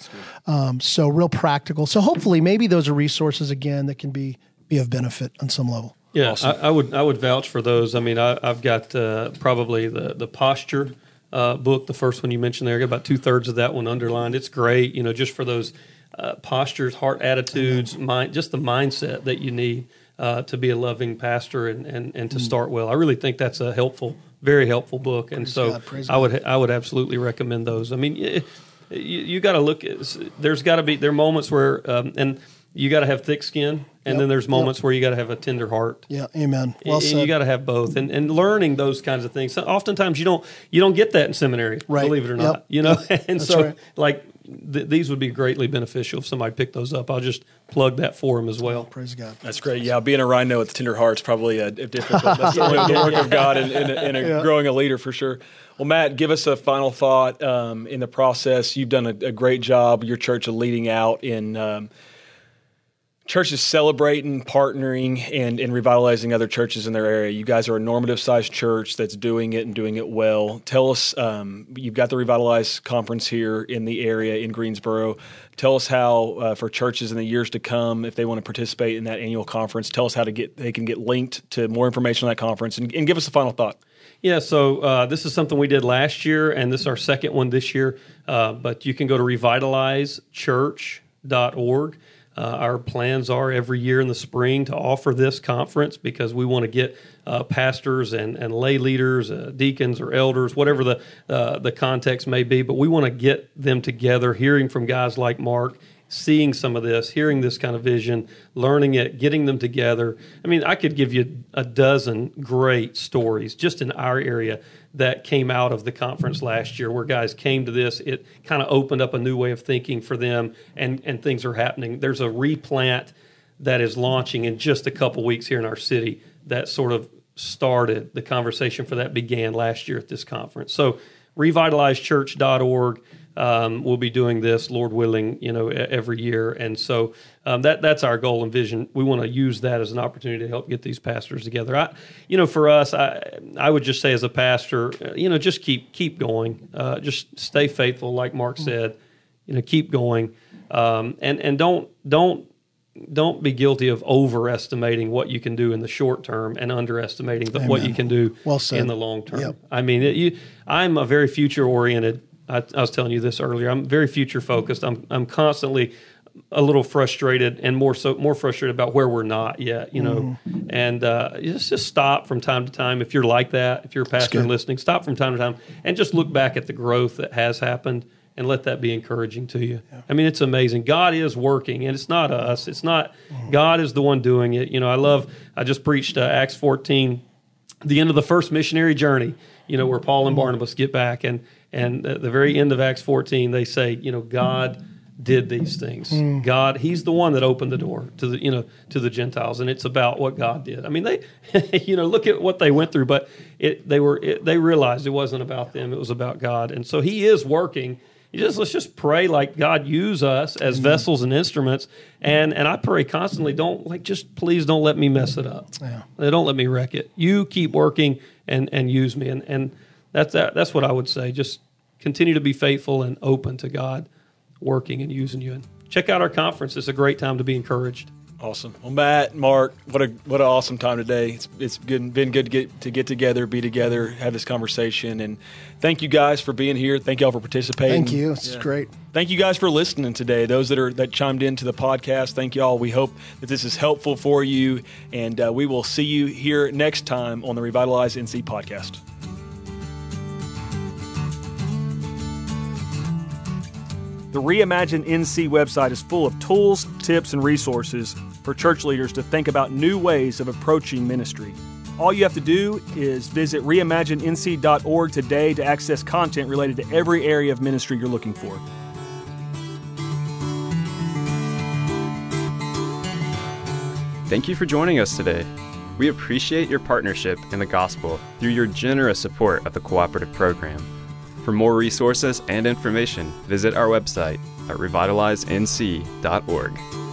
[0.46, 1.86] Um, so real practical.
[1.86, 4.38] So hopefully, maybe those are resources again that can be
[4.68, 5.96] be of benefit on some level.
[6.12, 6.56] Yeah, awesome.
[6.62, 7.94] I, I, would I would vouch for those.
[7.94, 10.94] I mean, I, have got uh, probably the the posture
[11.32, 12.76] uh, book, the first one you mentioned there.
[12.76, 14.34] I got about two thirds of that one underlined.
[14.34, 15.72] It's great, you know, just for those
[16.18, 19.86] uh, postures, heart attitudes, mind, just the mindset that you need
[20.18, 22.88] uh, to be a loving pastor and, and, and to start well.
[22.88, 25.32] I really think that's a helpful, very helpful book.
[25.32, 27.92] And Praise so God, I would I would absolutely recommend those.
[27.92, 28.42] I mean, you,
[28.90, 29.98] you got to look at
[30.38, 32.40] there's got to be there are moments where um, and
[32.74, 34.50] you got to have thick skin and Yep, then there's yep.
[34.50, 36.04] moments where you got to have a tender heart.
[36.08, 36.74] Yeah, amen.
[36.84, 37.18] Well and said.
[37.20, 39.52] you got to have both, and, and learning those kinds of things.
[39.54, 42.02] So oftentimes you don't you don't get that in seminary, Right.
[42.02, 42.42] believe it or Yep.
[42.42, 42.64] not.
[42.68, 43.78] You know, and That's so right.
[43.96, 44.24] like
[44.72, 47.10] th- these would be greatly beneficial if somebody picked those up.
[47.10, 48.84] I'll just plug that for them as well.
[48.84, 49.36] Praise God.
[49.42, 49.82] That's great.
[49.82, 52.22] Yeah, being a rhino with tender heart's probably a, a difficult.
[52.38, 54.42] That's the, the work of God and, and, and a Yeah.
[54.42, 55.38] growing a leader for sure.
[55.78, 58.76] Well, Matt, give us a final thought um, in the process.
[58.76, 60.04] You've done a, a great job.
[60.04, 61.90] Your church of leading out in um,
[63.26, 67.30] churches celebrating, partnering, and, and revitalizing other churches in their area.
[67.30, 70.60] You guys are a normative sized church that's doing it and doing it well.
[70.66, 75.16] Tell us, um, you've got the Revitalize conference here in the area in Greensboro.
[75.56, 78.42] Tell us how uh, for churches in the years to come, if they want to
[78.42, 81.66] participate in that annual conference, tell us how to get they can get linked to
[81.68, 83.78] more information on that conference, and, and give us a final thought.
[84.20, 87.32] Yeah, so uh, this is something we did last year, and this is our second
[87.32, 87.98] one this year.
[88.26, 91.98] Uh, but you can go to revitalizechurch.org.
[92.36, 96.44] Uh, our plans are every year in the spring to offer this conference because we
[96.44, 101.00] want to get uh, pastors and, and lay leaders, uh, deacons or elders, whatever the
[101.28, 102.62] uh, the context may be.
[102.62, 105.78] But we want to get them together, hearing from guys like Mark,
[106.08, 110.16] seeing some of this, hearing this kind of vision, learning it, getting them together.
[110.44, 114.60] I mean, I could give you a dozen great stories just in our area
[114.94, 118.00] that came out of the conference last year where guys came to this.
[118.00, 121.44] It kind of opened up a new way of thinking for them, and, and things
[121.44, 121.98] are happening.
[121.98, 123.12] There's a replant
[123.60, 127.08] that is launching in just a couple weeks here in our city that sort of
[127.36, 130.72] started the conversation for that began last year at this conference.
[130.72, 130.98] So,
[131.36, 133.02] revitalizechurch.org.
[133.36, 137.14] Um, we'll be doing this, Lord willing, you know, every year, and so
[137.44, 138.88] um, that that's our goal and vision.
[138.94, 141.74] We want to use that as an opportunity to help get these pastors together.
[141.74, 141.94] I,
[142.28, 145.38] you know, for us, I I would just say as a pastor, uh, you know,
[145.38, 148.96] just keep keep going, uh, just stay faithful, like Mark said,
[149.46, 150.34] you know, keep going,
[150.70, 152.48] um, and and don't don't
[153.12, 157.50] don't be guilty of overestimating what you can do in the short term and underestimating
[157.50, 159.40] the, what you can do Well in the long term.
[159.40, 159.56] Yep.
[159.70, 162.22] I mean, it, you, I'm a very future oriented.
[162.48, 163.68] I, I was telling you this earlier.
[163.70, 164.84] I'm very future focused.
[164.84, 165.94] I'm I'm constantly
[166.50, 169.94] a little frustrated and more so more frustrated about where we're not yet.
[169.94, 170.14] You know,
[170.48, 170.66] Mm-hmm.
[170.70, 173.84] and uh, just just stop from time to time if you're like that.
[173.84, 176.56] If you're a pastor and listening, stop from time to time and just look back
[176.56, 178.04] at the growth that has happened
[178.36, 179.80] and let that be encouraging to you.
[180.08, 180.82] I mean, it's amazing.
[180.82, 182.66] God is working, and it's not us.
[182.66, 183.14] It's not
[183.52, 184.70] God is the one doing it.
[184.70, 185.32] You know, I love.
[185.56, 187.22] I just preached uh, Acts 14,
[187.84, 189.34] the end of the first missionary journey.
[189.68, 191.44] You know, where Paul and Barnabas get back, and
[191.74, 194.84] and at the very end of Acts 14, they say, you know, God
[195.20, 196.10] did these things.
[196.10, 196.40] Hmm.
[196.40, 199.60] God, He's the one that opened the door to the you know to the Gentiles,
[199.60, 200.84] and it's about what God did.
[200.84, 201.24] I mean, they,
[201.84, 205.06] you know, look at what they went through, but it they were it, they realized
[205.06, 208.00] it wasn't about them; it was about God, and so He is working.
[208.32, 210.82] You just let's just pray like God use us as hmm.
[210.82, 211.86] vessels and instruments,
[212.20, 213.52] and and I pray constantly.
[213.52, 215.68] Don't like just please don't let me mess it up.
[215.80, 216.02] Yeah.
[216.18, 217.12] Don't let me wreck it.
[217.14, 218.18] You keep working
[218.48, 219.76] and and use me, and and
[220.14, 221.32] that's that, that's what I would say.
[221.32, 221.60] Just
[221.98, 224.08] continue to be faithful and open to God
[224.60, 225.52] working and using you.
[225.52, 226.76] And check out our conference.
[226.76, 228.10] It's a great time to be encouraged.
[228.40, 228.74] Awesome.
[228.82, 231.30] Well, Matt, Mark, what a what an awesome time today.
[231.30, 235.20] It's it's good, been good to get to get together, be together, have this conversation,
[235.20, 235.38] and
[235.80, 236.98] thank you guys for being here.
[236.98, 238.04] Thank y'all for participating.
[238.04, 238.32] Thank you.
[238.32, 238.60] It's Yeah.
[238.60, 238.88] great.
[239.14, 240.44] Thank you guys for listening today.
[240.46, 242.76] Those that are that chimed into the podcast, thank y'all.
[242.78, 246.70] We hope that this is helpful for you, and uh, we will see you here
[246.70, 248.98] next time on the Revitalize NC podcast.
[254.34, 259.22] The Reimagine NC website is full of tools, tips, and resources for church leaders to
[259.22, 261.54] think about new ways of approaching ministry.
[262.00, 267.24] All you have to do is visit reimaginenc.org today to access content related to every
[267.24, 268.58] area of ministry you're looking for.
[274.26, 275.46] Thank you for joining us today.
[275.96, 280.93] We appreciate your partnership in the gospel through your generous support of the cooperative program.
[281.44, 284.40] For more resources and information, visit our website
[284.70, 287.03] at revitalizenc.org.